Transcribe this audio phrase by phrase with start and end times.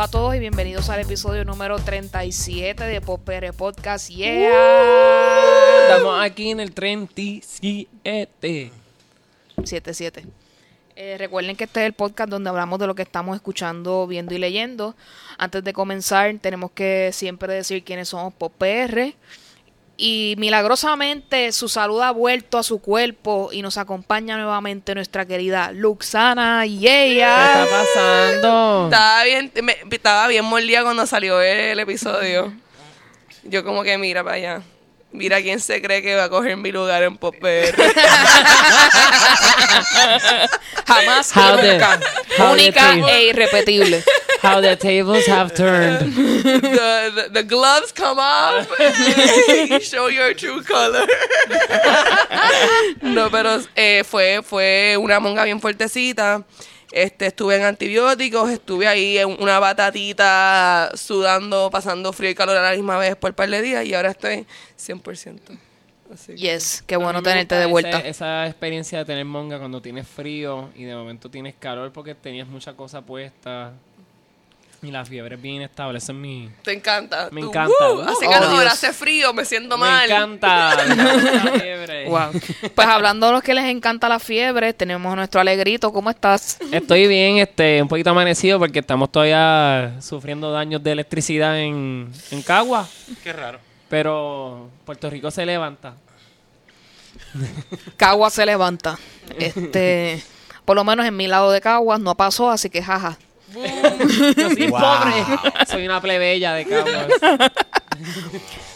[0.00, 4.08] A todos y bienvenidos al episodio número 37 de Popere Podcast.
[4.08, 4.50] Yeah.
[5.82, 8.72] Estamos aquí en el 37.
[9.62, 10.24] 77.
[10.96, 14.34] Eh, recuerden que este es el podcast donde hablamos de lo que estamos escuchando, viendo
[14.34, 14.96] y leyendo.
[15.36, 19.12] Antes de comenzar, tenemos que siempre decir quiénes somos PR.
[20.02, 25.72] Y milagrosamente su salud ha vuelto a su cuerpo y nos acompaña nuevamente nuestra querida
[25.72, 27.62] Luxana y ¿Qué ella.
[27.64, 28.84] está pasando?
[28.90, 32.50] Estaba bien, me- estaba bien mordida cuando salió el episodio.
[33.44, 34.62] Yo como que mira para allá.
[35.12, 37.74] Mira quién se cree que va a coger mi lugar en Popper.
[40.86, 42.00] Jamás How y the- nunca.
[42.38, 44.02] how the Única e irrepetible.
[44.42, 46.14] How the tables have turned.
[46.14, 48.66] the, the, the gloves come off.
[49.68, 51.06] You show your true color.
[53.02, 56.42] no, pero eh, fue, fue una monga bien fuertecita.
[56.92, 62.62] Este, estuve en antibióticos, estuve ahí en una batatita sudando, pasando frío y calor a
[62.62, 64.44] la misma vez por un par de días y ahora estoy
[64.76, 65.38] 100%.
[66.12, 68.00] Así Yes, qué bueno tenerte de vuelta.
[68.00, 72.48] esa experiencia de tener monga cuando tienes frío y de momento tienes calor porque tenías
[72.48, 73.72] mucha cosa puesta
[74.82, 75.98] y la fiebre es bien inestable.
[75.98, 76.48] Esa es mi...
[76.62, 77.28] Te encanta.
[77.30, 77.92] Me Tú, encanta.
[77.92, 78.72] "Uh, hace Oh, calor, Dios.
[78.72, 80.10] hace frío, me siento Me mal.
[80.10, 80.76] encanta.
[80.86, 82.08] me encanta la fiebre.
[82.08, 82.30] Wow.
[82.74, 85.92] Pues hablando de los que les encanta la fiebre, tenemos a nuestro alegrito.
[85.92, 86.58] ¿Cómo estás?
[86.72, 92.40] Estoy bien, este, un poquito amanecido porque estamos todavía sufriendo daños de electricidad en, en
[92.42, 92.88] Cagua.
[93.22, 93.60] Qué raro.
[93.90, 95.94] Pero Puerto Rico se levanta.
[97.98, 98.98] Cagua se levanta.
[99.38, 100.22] Este,
[100.64, 103.18] por lo menos en mi lado de Caguas no pasó, así que jaja.
[103.52, 104.80] Yo soy Wow.
[104.80, 105.66] pobre.
[105.68, 107.06] Soy una plebeya de Caguas.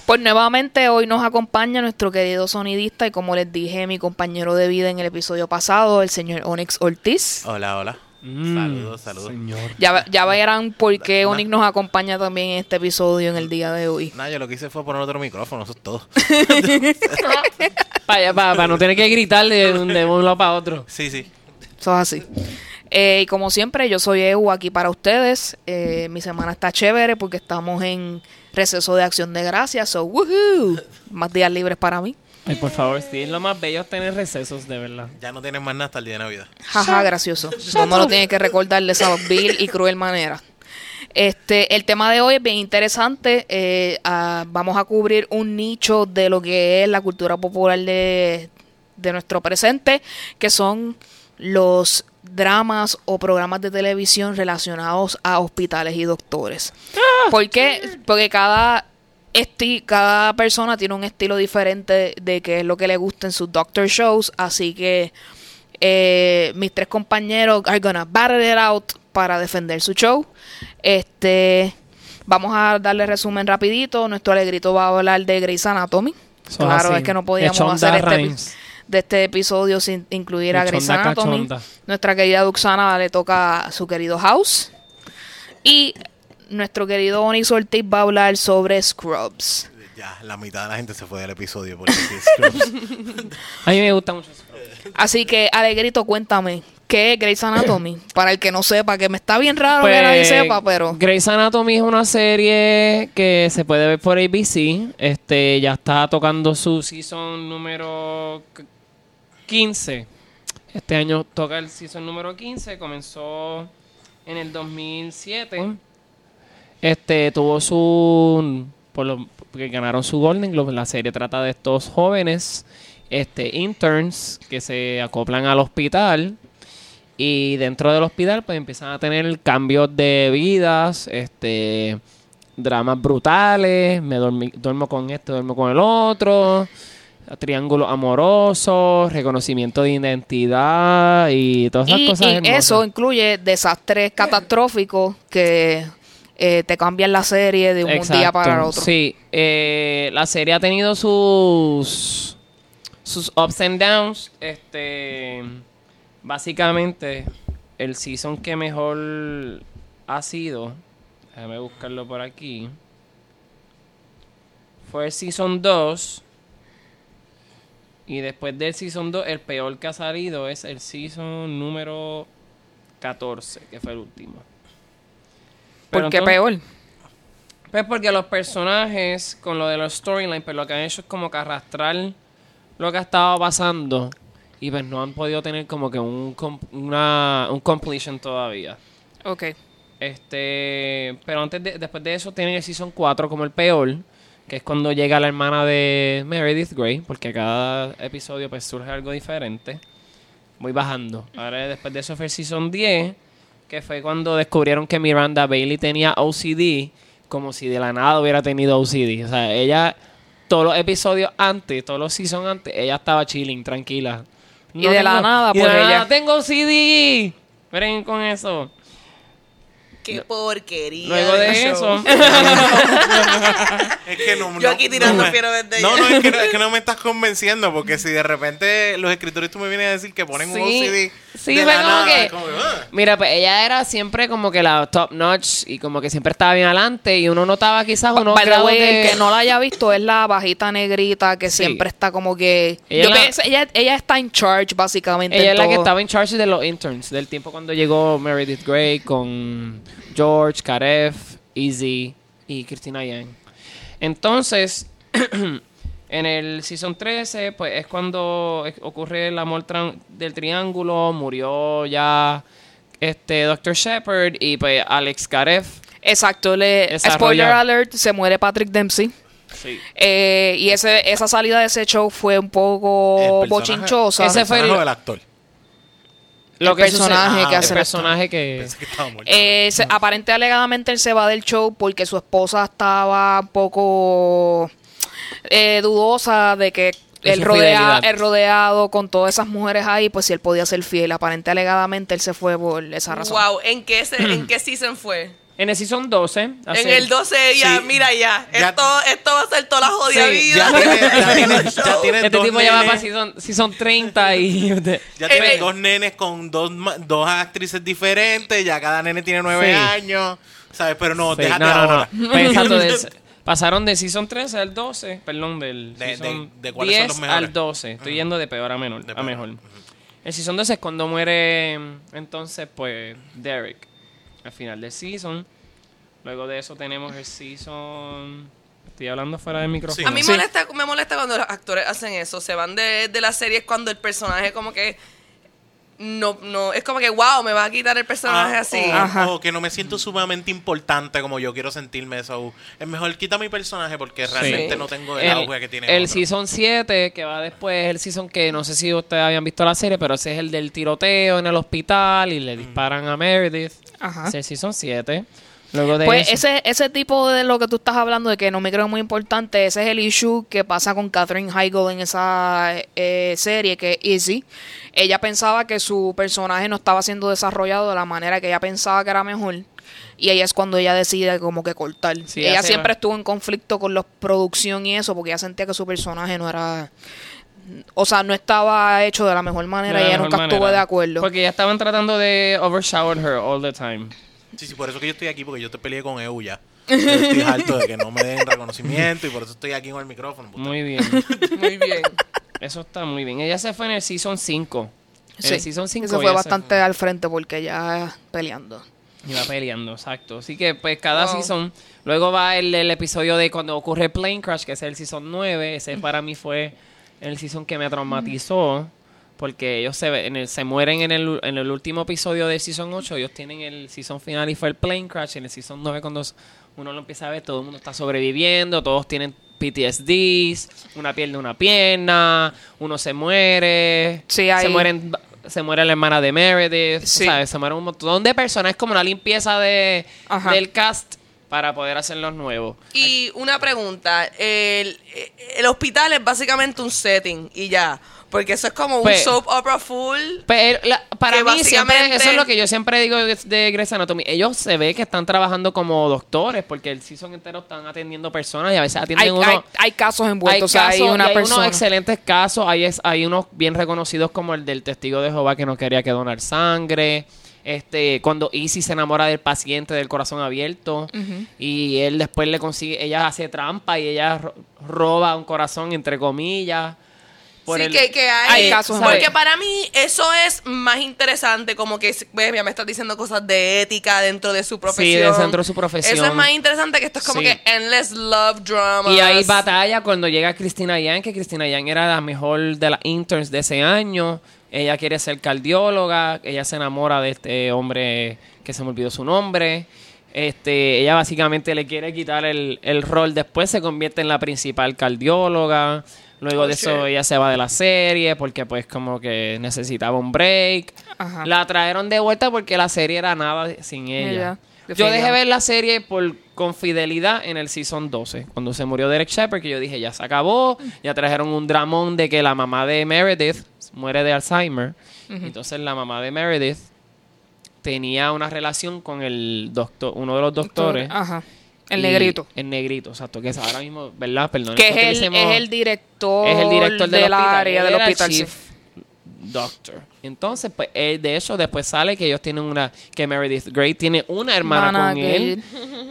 [0.05, 4.69] Pues nuevamente hoy nos acompaña nuestro querido sonidista y como les dije, mi compañero de
[4.69, 7.43] vida en el episodio pasado, el señor Onyx Ortiz.
[7.47, 7.99] Hola, hola.
[8.25, 9.29] Mm, saludos, saludos.
[9.29, 9.59] Señor.
[9.79, 13.71] Ya, ya verán por qué Onyx nos acompaña también en este episodio en el día
[13.73, 14.13] de hoy.
[14.17, 16.09] Nada, yo lo que hice fue poner otro micrófono, eso es todo.
[18.07, 20.85] Para no tener que gritar de, un- de un lado para otro.
[20.89, 21.27] Sí, sí.
[21.79, 22.23] Eso es así.
[22.91, 25.57] Eh, y como siempre, yo soy Eu aquí para ustedes.
[25.67, 29.89] Eh, mi semana está chévere porque estamos en receso de acción de gracias.
[29.91, 30.79] So, woohoo.
[31.11, 32.15] Más días libres para mí.
[32.47, 35.09] Ay, por favor, sí, es lo más bello es tener recesos, de verdad.
[35.21, 36.47] Ya no tienes más nada hasta el día de Navidad.
[36.63, 37.51] Jaja, gracioso.
[37.75, 40.43] No me lo tiene que recordar de esa vil y cruel manera.
[41.15, 43.47] Este, el tema de hoy es bien interesante.
[43.49, 48.51] Eh, ah, vamos a cubrir un nicho de lo que es la cultura popular de,
[48.97, 50.03] de nuestro presente,
[50.39, 50.97] que son
[51.39, 56.73] los dramas o programas de televisión relacionados a hospitales y doctores.
[57.31, 57.99] ¿Por qué?
[58.07, 58.87] Porque cada
[59.35, 63.33] esti- cada persona tiene un estilo diferente de qué es lo que le gusta en
[63.33, 65.13] sus doctor shows, así que
[65.81, 70.25] eh, mis tres compañeros are gonna battle it out para defender su show.
[70.83, 71.75] Este,
[72.27, 74.09] vamos a darle resumen rapidito.
[74.09, 76.15] Nuestro alegrito va a hablar de Grey's Anatomy.
[76.57, 76.99] Claro, así.
[76.99, 78.35] es que no podíamos hacer este,
[78.87, 81.49] de este episodio sin incluir a Grey's Anatomy.
[81.87, 84.71] Nuestra querida Duxana le toca a su querido House.
[85.63, 85.95] Y
[86.57, 89.71] nuestro querido Onyx Ortiz va a hablar sobre Scrubs.
[89.97, 92.73] Ya, la mitad de la gente se fue del episodio porque sí, Scrubs.
[93.65, 94.43] A mí me gusta mucho eso.
[94.95, 97.99] Así que, Alegrito, cuéntame, ¿qué es Grey's Anatomy?
[98.13, 100.95] Para el que no sepa, que me está bien raro Pues, que nadie sepa, pero...
[100.99, 104.93] Grey's Anatomy es una serie que se puede ver por ABC.
[104.99, 108.65] Este, ya está tocando su season número c-
[109.47, 110.07] 15.
[110.75, 112.79] Este año toca el season número 15.
[112.79, 113.69] Comenzó
[114.27, 115.77] en el 2007.
[116.85, 118.67] Este, tuvo su...
[118.93, 120.73] Por lo, porque ganaron su Golden Globe.
[120.73, 122.67] La serie trata de estos jóvenes
[123.09, 126.37] este, interns que se acoplan al hospital.
[127.17, 131.99] Y dentro del hospital, pues empiezan a tener cambios de vidas, este,
[132.57, 136.67] dramas brutales, me dormi- duermo con este, duermo con el otro,
[137.39, 142.27] triángulos amorosos, reconocimiento de identidad y todas esas Y, cosas.
[142.27, 142.59] y hermosas.
[142.59, 145.87] eso incluye desastres catastróficos que
[146.37, 148.81] eh, te cambian la serie de un Exacto, día para el otro.
[148.81, 152.37] Sí, eh, la serie ha tenido sus
[153.05, 154.33] sus ups and downs.
[154.41, 155.45] Este,
[156.23, 157.25] básicamente,
[157.79, 159.63] el season que mejor
[160.07, 160.73] ha sido,
[161.35, 162.69] déjame buscarlo por aquí,
[164.91, 166.23] fue el season 2.
[168.07, 172.27] Y después del season 2, el peor que ha salido es el season número
[173.01, 174.43] 14, que fue el último.
[176.03, 176.59] ¿Por qué peor?
[177.75, 181.09] pues porque los personajes, con lo de los storylines, pues lo que han hecho es
[181.09, 182.13] como que arrastrar
[182.79, 184.11] lo que ha estado pasando.
[184.61, 186.37] Y pues no han podido tener como que un,
[186.71, 188.79] una, un completion todavía.
[189.25, 189.43] Ok.
[189.99, 193.97] Este, pero antes de, después de eso tienen el season 4 como el peor,
[194.47, 199.11] que es cuando llega la hermana de Meredith Grey, porque cada episodio pues surge algo
[199.11, 199.81] diferente.
[200.61, 201.27] Voy bajando.
[201.37, 203.17] Ahora después de eso fue el season 10,
[203.69, 206.91] que fue cuando descubrieron que Miranda Bailey tenía OCD,
[207.29, 209.25] como si de la nada hubiera tenido OCD.
[209.25, 209.97] O sea, ella
[210.49, 214.25] todos los episodios antes, todos los seasons antes, ella estaba chilling, tranquila.
[214.73, 217.33] Y de la nada, y de pues, la ella- nada, tengo OCD.
[217.73, 218.71] Miren con eso.
[220.05, 221.09] Qué porquería.
[221.09, 222.05] Luego de eso,
[224.07, 226.03] Es que no, Yo no- aquí tirando no desde No, ya.
[226.03, 229.11] no, es que no, es que no me estás convenciendo, porque si de repente los
[229.11, 231.83] escritores tú me vienes a decir que ponen un Sí, OCD sí, de fue la
[231.83, 232.75] como nada, que- como, "Ah".
[232.93, 236.55] mira, pues ella era siempre como que la top notch y como que siempre estaba
[236.55, 239.03] bien adelante y uno notaba quizás unos By the grados way, de...
[239.03, 241.65] el que no la haya visto es la bajita negrita que Sí.
[241.65, 242.79] siempre está como que...
[242.89, 245.37] Ella Yo la- pienso- ella, ella está en charge, básicamente.
[245.39, 248.65] Ella es la que estaba en charge de los interns, del tiempo cuando llegó Meredith
[248.67, 249.81] Grey con
[250.15, 251.15] George, Karef,
[251.55, 252.15] Easy
[252.47, 253.29] y Christina Yang.
[254.01, 254.87] Entonces,
[256.19, 262.45] en el season 13, pues es cuando ocurre el amor tran- del triángulo, murió ya
[263.01, 263.75] este Dr.
[263.75, 265.67] Shepard y pues Alex Karef.
[266.03, 266.57] Exacto.
[266.57, 269.11] Le, spoiler alert, se muere Patrick Dempsey.
[269.53, 269.79] Sí.
[269.95, 274.27] Eh, y ese, esa salida de ese show fue un poco bochinchosa.
[274.27, 275.19] Ese fue el- actor.
[276.61, 279.33] Lo El que personaje sucede- que ah, hace el personaje que Pensé que estaba muerto.
[279.35, 284.71] Eh, se- aparente alegadamente él se va del show porque su esposa estaba un poco
[285.45, 290.33] eh, dudosa de que De él, rodea, rodeado con todas esas mujeres ahí, pues si
[290.33, 291.13] él podía ser fiel.
[291.13, 293.37] Aparente alegadamente él se fue por esa razón.
[293.41, 295.31] Wow, ¿en qué, se- ¿en qué season fue?
[295.57, 297.85] en el season 12 En el 12 ya, Sí.
[297.87, 300.69] mira ya, Ya- esto, esto va a ser toda la jodida Sí, vida.
[300.73, 302.03] ya tiene, ya tiene- ya Show.
[302.03, 304.69] tiene este dos tipo ya va nenes- para season, season 30 y
[305.19, 305.59] Ya Eh, tiene eh.
[305.61, 306.73] dos nenes con dos,
[307.07, 309.81] dos actrices diferentes, ya cada nene tiene nueve Sí.
[309.81, 310.39] años,
[310.73, 310.97] ¿sabes?
[310.99, 312.09] Pero no, Sí, déjate no, no, ahora.
[312.11, 312.31] no.
[312.33, 313.13] Pues, exacto, del-
[313.45, 317.09] pasaron de season 13 al 12, perdón, del De- season de- de cuáles son 10
[317.09, 317.45] los mejores.
[317.49, 317.93] al 12.
[317.93, 319.51] Estoy yendo de peor a menor, De a mejor.
[320.25, 321.75] El season 12 es cuando muere
[322.13, 323.87] entonces pues Derek
[324.45, 325.47] al final del season.
[326.25, 328.49] Luego de eso tenemos el season
[328.89, 330.07] Estoy hablando fuera del micrófono.
[330.07, 330.31] A mí Sí.
[330.31, 332.41] molesta, me molesta cuando los actores hacen eso.
[332.41, 334.97] Se van de, de las series cuando el personaje como que
[335.99, 338.77] no, no, es como que wow, me va a quitar el personaje Ah, así.
[338.89, 339.29] o, Ajá.
[339.31, 342.53] o que no me siento sumamente importante como yo quiero sentirme eso.
[342.81, 344.79] Es mejor quita mi personaje porque realmente Sí.
[344.79, 345.97] no tengo el, el, auge que tiene.
[345.97, 346.13] el otro.
[346.15, 349.65] season 7, que va después, es el season que no sé si ustedes habían visto
[349.65, 352.45] la serie, pero ese es el del tiroteo en el hospital y Mm.
[352.45, 353.73] le disparan a Meredith.
[354.01, 354.29] Ajá.
[354.29, 355.25] Ese es el season 7.
[355.75, 358.51] Luego de Pues eso- ese, ese tipo de lo que tú estás hablando de que
[358.51, 362.01] no me creo muy importante, ese es el issue que pasa con Catherine Heigl en
[362.01, 364.45] esa eh, serie que es Easy.
[364.93, 369.03] Ella pensaba que su personaje no estaba siendo desarrollado de la manera que ella pensaba
[369.03, 369.57] que era mejor.
[370.17, 372.17] Y ahí es cuando ella decide como que cortar.
[372.27, 375.75] Sí, ella siempre estuvo en conflicto con la producción y eso porque ella sentía que
[375.75, 376.91] su personaje no era...
[377.95, 380.77] O sea, no estaba hecho de la mejor manera y la ella nunca estuvo de
[380.77, 381.21] acuerdo.
[381.21, 384.09] Porque ya estaban tratando de overshower her all the time.
[384.57, 386.61] Sí, sí, por eso que yo estoy aquí, porque yo te peleé con EU ya.
[386.89, 390.01] Yo estoy harto de que no me den reconocimiento y por eso estoy aquí con
[390.01, 390.51] el micrófono.
[390.51, 390.63] puta.
[390.63, 391.03] Muy bien.
[391.59, 392.03] Muy bien.
[392.61, 393.41] Eso está muy bien.
[393.41, 394.91] Ella se fue en el season 5.
[395.37, 398.83] En Sí, el season 5 Eso fue bastante al frente porque ya peleando.
[399.29, 400.39] Iba peleando, exacto.
[400.39, 401.35] Así que, pues, cada Wow.
[401.35, 401.73] season.
[402.05, 405.77] Luego va el, el episodio de cuando ocurre Plane Crash, que es el season 9.
[405.77, 406.75] Ese para mí fue
[407.21, 408.89] el season que me traumatizó.
[409.37, 412.93] Porque ellos se, en el- se mueren en el, en el último episodio del season
[412.95, 413.17] 8.
[413.17, 415.37] Ellos tienen el season final y fue el Plane Crash.
[415.37, 416.23] En el season 9, cuando
[416.77, 418.83] uno lo empieza a ver, todo el mundo está sobreviviendo.
[418.83, 420.69] Todos tienen PTSDs.
[420.97, 422.55] Una pierde una pierna.
[422.79, 424.23] Uno se muere.
[424.29, 425.13] Sí, se mueren
[425.47, 427.27] se muere la hermana de Meredith, Sí.
[427.27, 427.51] ¿sabes?
[427.51, 428.71] Se mueren un montón de personas.
[428.71, 430.53] Es como una limpieza de, Ajá.
[430.53, 431.17] del cast
[431.51, 432.79] para poder hacer los nuevos.
[432.95, 434.99] Y una pregunta, el,
[435.59, 438.01] el hospital es básicamente un setting y ya,
[438.35, 440.19] porque eso es como un Pues- soap opera full.
[440.45, 443.93] Pero la- para mí siempre, eso es lo que yo siempre digo de, de Grey's
[443.93, 444.25] Anatomy.
[444.27, 448.73] Ellos se ve que están trabajando como doctores porque el season entero están atendiendo personas
[448.73, 449.43] y a veces atienden Hay, uno...
[449.49, 451.57] hay, hay casos envueltos, hay o sea, hay casos- una y hay persona.
[451.59, 455.55] unos excelentes casos, hay, es- hay unos bien reconocidos como el del testigo de Jehová
[455.55, 457.27] que no quería que donar sangre,
[457.63, 461.07] este cuando Izzy se enamora del paciente del corazón abierto
[461.59, 464.55] y él después le consigue, ella hace trampa y ella ro-
[464.87, 466.97] roba un corazón entre comillas.
[467.65, 471.75] Por sí, el- que, que hay, Hay casos, Porque para mí eso es más interesante,
[471.77, 475.35] como que, ves, ya me estás diciendo cosas de ética dentro de su profesión.
[475.39, 476.15] dentro de su profesión.
[476.15, 477.47] Eso es más interesante que esto es como Sí.
[477.47, 479.13] que endless love drama.
[479.13, 483.01] Y hay batalla cuando llega Cristina Yang, que Cristina Yang era la mejor de las
[483.05, 484.41] interns de ese año.
[484.71, 489.25] ella quiere ser cardióloga, ella se enamora de este hombre que se me olvidó su
[489.25, 489.87] nombre.
[490.33, 494.97] Este, ella básicamente le quiere quitar el, el rol, después se convierte en la principal
[494.97, 496.05] cardióloga.
[496.41, 500.33] Luego de eso ella se va de la serie porque pues como que necesitaba un
[500.33, 500.93] break.
[501.19, 501.47] Ajá.
[501.47, 504.59] La trajeron de vuelta porque la serie era nada sin ella.
[504.89, 508.85] Ella, Yo dejé ver la serie por con fidelidad en el season 12, cuando se
[508.85, 512.43] murió Derek Shepard, que yo dije, ya se acabó, ya trajeron un dramón de que
[512.43, 513.57] la mamá de Meredith
[513.93, 514.95] muere de Alzheimer.
[515.29, 516.79] Entonces la mamá de Meredith
[517.83, 521.09] tenía una relación con el doctor, uno de los doctores.
[521.11, 521.43] Ajá.
[521.91, 522.47] El negrito.
[522.57, 524.51] El negrito, exacto, que es ahora mismo, ¿verdad?
[524.51, 524.75] Perdón.
[524.75, 528.33] Que es el, es el director, es el director del, hospital, área él del hospital.
[528.33, 528.39] sí.
[528.39, 528.65] chief
[529.53, 530.01] doctor.
[530.23, 534.25] Entonces, pues, eh, de hecho, después sale que ellos tienen una, que Meredith Grey tiene
[534.29, 535.63] una hermana Hermana con que- él.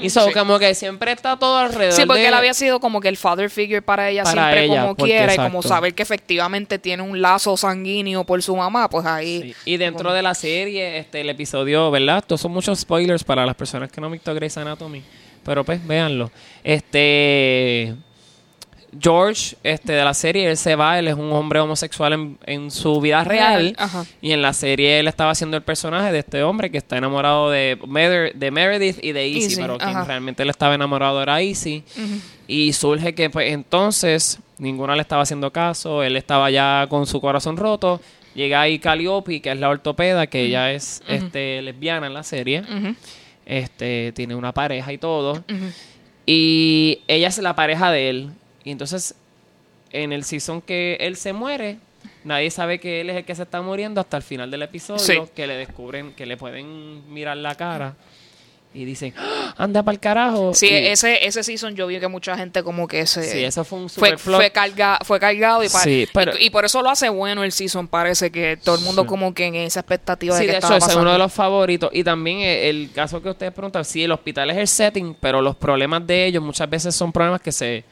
[0.02, 0.34] Y so, Sí.
[0.34, 3.18] como que siempre está todo alrededor Sí, porque de- él había sido como que el
[3.18, 7.02] father figure para ella Para siempre ella, como quiera y como saber que efectivamente tiene
[7.04, 9.42] un lazo sanguíneo por su mamá, pues ahí...
[9.66, 9.72] Sí.
[9.74, 12.20] Y dentro de la serie, este, el episodio, ¿verdad?
[12.20, 15.02] Estos son muchos spoilers para las personas que no han visto Grey's Anatomy.
[15.44, 16.32] Pero pues, véanlo.
[16.64, 17.96] Este...
[19.00, 22.70] George, este, de la serie, él se va, él es un hombre homosexual en, en
[22.70, 23.74] su vida real.
[23.80, 24.06] Ajá.
[24.22, 27.50] Y en la serie él estaba haciendo el personaje de este hombre que está enamorado
[27.50, 31.42] de, Mer- de Meredith y de Easy, Easy, pero quien realmente él estaba enamorado era
[31.42, 31.84] Easy.
[32.48, 37.20] Y surge que pues entonces ninguna le estaba haciendo caso, él estaba ya con su
[37.20, 38.00] corazón roto.
[38.36, 42.64] Llega ahí Calliope, que es la ortopeda, que ella es este, lesbiana en la serie.
[43.46, 45.44] Este, tiene una pareja y todo.
[46.26, 48.30] Y ella es la pareja de él.
[48.64, 49.16] Y entonces,
[49.92, 51.78] en el season que él se muere,
[52.24, 55.00] nadie sabe que él es el que se está muriendo hasta el final del episodio.
[55.00, 55.32] Sí.
[55.36, 57.96] Que le descubren, que le pueden mirar la cara.
[58.76, 59.54] Y dicen, ¡Ah!
[59.58, 60.54] anda para el carajo.
[60.56, 63.22] Sí, Y- ese, ese season yo vi que mucha gente como que se...
[63.24, 64.36] Sí, eso fue un fue, super flop.
[64.38, 67.44] fue, carga, fue cargado y, pa- Sí, pero- y, y por eso lo hace bueno
[67.44, 69.08] el season, parece que todo el mundo Sí.
[69.08, 71.02] como que en esa expectativa Sí, de que de hecho, estaba ese es pasando.
[71.04, 71.90] uno de los favoritos.
[71.94, 75.40] Y también eh, el caso que ustedes preguntan, sí, el hospital es el setting, pero
[75.42, 77.84] los problemas de ellos muchas veces son problemas que se,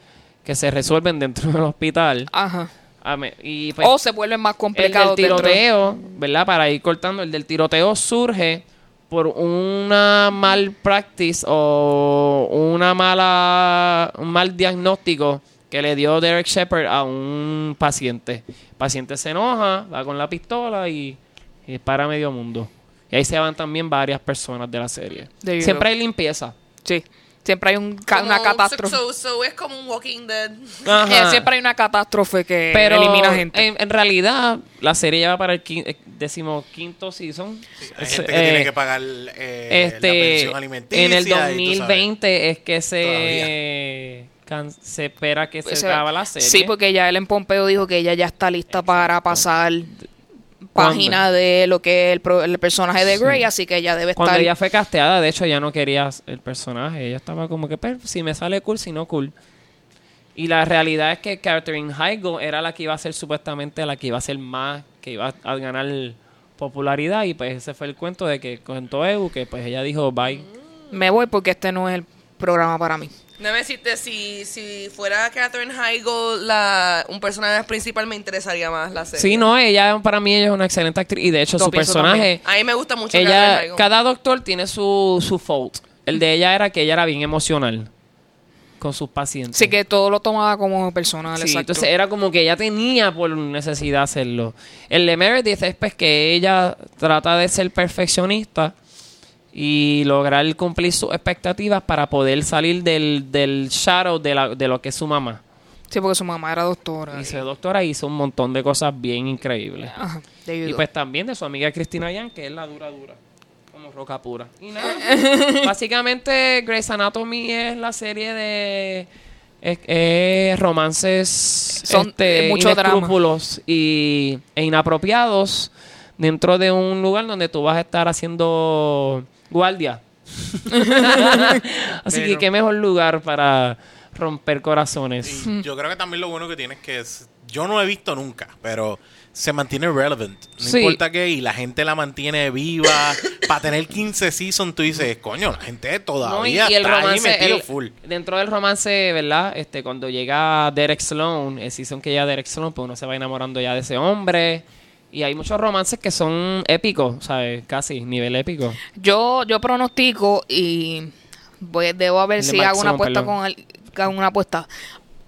[0.44, 2.28] que se resuelven dentro del hospital.
[2.32, 2.68] Ajá.
[3.04, 6.44] A me- y pues, o se vuelven más el complicados dentro de- tiroteo, ¿verdad?
[6.44, 8.64] Para ir cortando, el del tiroteo surge
[9.12, 16.86] por una mal practice o una mala un mal diagnóstico que le dio Derek Shepard
[16.86, 18.42] a un paciente.
[18.48, 21.14] El paciente se enoja, va con la pistola y,
[21.66, 22.66] y dispara a medio mundo.
[23.10, 25.28] Y ahí se van también varias personas de la serie.
[25.60, 26.54] Siempre hay limpieza.
[26.82, 27.04] Sí.
[27.44, 28.94] Siempre hay un ca- una catástrofe.
[28.96, 30.52] So, so es como un Walking Dead.
[30.86, 31.26] Ajá.
[31.26, 33.66] Eh, siempre hay una catástrofe que Pero elimina gente.
[33.66, 37.60] En, en realidad, la serie ya va para el quin- eh, decimoquinto season.
[37.96, 41.04] Hay Es- gente que eh, tiene que pagar eh, este, la pensión alimenticia.
[41.04, 41.56] en el y tú sabes.
[41.56, 46.48] 2020 es que se, can- se espera que Pues se se- acaba la serie.
[46.48, 49.72] Sí, porque ya Ellen Pompeo dijo que ella ya está lista para pasar
[50.72, 53.24] página de lo que es el, pro- el personaje de Sí.
[53.24, 54.40] Grey, así que ella debe Cuando estar...
[54.40, 57.06] ella fue casteada, de hecho, ya no quería el personaje.
[57.08, 59.32] Ella estaba como que, "Pues, si me sale cool, si no cool.
[60.34, 63.96] Y la realidad es que Catherine Heigl era la que iba a ser supuestamente la
[63.96, 65.86] que iba a ser más, que iba a ganar
[66.56, 67.24] popularidad.
[67.24, 70.40] Y pues ese fue el cuento de que contó Ebu, que pues ella dijo, bye.
[70.90, 72.04] Me voy porque este no es el
[72.38, 73.10] programa para mí.
[73.42, 79.04] Déjame decirte, si, si fuera Catherine Heigl la, un personaje principal, me interesaría más la
[79.04, 79.20] serie.
[79.20, 81.24] Sí, no, ella para mí ella es una excelente actriz.
[81.26, 82.40] Y de hecho, Lo su personaje...
[82.44, 83.76] A mí me gusta mucho ella Catherine Heigl.
[83.76, 87.88] cada doctor tiene su, su fault el de ella era que ella era bien emocional
[88.78, 91.60] con sus pacientes Así que todo lo tomaba como personal, Sí, exacto.
[91.60, 94.54] entonces era como que ella tenía por necesidad hacerlo
[94.88, 98.74] el de Meredith es pues que ella trata de ser perfeccionista
[99.52, 104.80] y lograr cumplir sus expectativas para poder salir del, del shadow de, la- de lo
[104.80, 105.42] que es su mamá
[105.90, 107.20] Sí, porque su mamá era doctora.
[107.20, 111.34] y su doctora hizo un montón de cosas bien increíbles Ajá, y pues también de
[111.34, 113.14] su amiga Cristina Yan, que es la dura dura.
[113.70, 114.46] Como roca pura.
[114.60, 114.94] Y nada.
[115.66, 119.06] básicamente Grey's Anatomy es la serie de
[119.60, 121.28] eh, eh, romances
[121.84, 122.70] Son, este, mucho
[123.66, 125.72] y, e inapropiados
[126.18, 130.00] dentro de un lugar donde tú vas a estar haciendo guardia.
[132.04, 133.78] Así que qué mejor lugar para
[134.14, 135.46] romper corazones.
[135.46, 137.86] Y yo creo que también lo bueno que tiene es que es- yo no he
[137.86, 138.98] visto nunca, pero
[139.32, 140.38] se mantiene relevant.
[140.58, 140.78] No Sí.
[140.78, 142.88] importa qué, y la gente la mantiene viva.
[143.48, 146.96] Para tener 15 seasons, tú dices, coño, la gente No, y, todavía y el está
[146.96, 147.86] ahí romance, metido el- full.
[148.04, 149.52] dentro del romance, ¿verdad?
[149.56, 153.16] Este, cuando llega Derek Sloan, el season que llega Derek Sloan, pues uno se va
[153.16, 154.64] enamorando ya de ese hombre.
[155.12, 157.64] Y hay muchos romances que son épicos, ¿sabes?
[157.66, 158.72] Casi, nivel épico.
[158.96, 161.02] Yo, yo pronostico y
[161.60, 163.36] voy, debo a ver El si hago una apuesta perdón.
[163.36, 164.66] con el, hago una apuesta.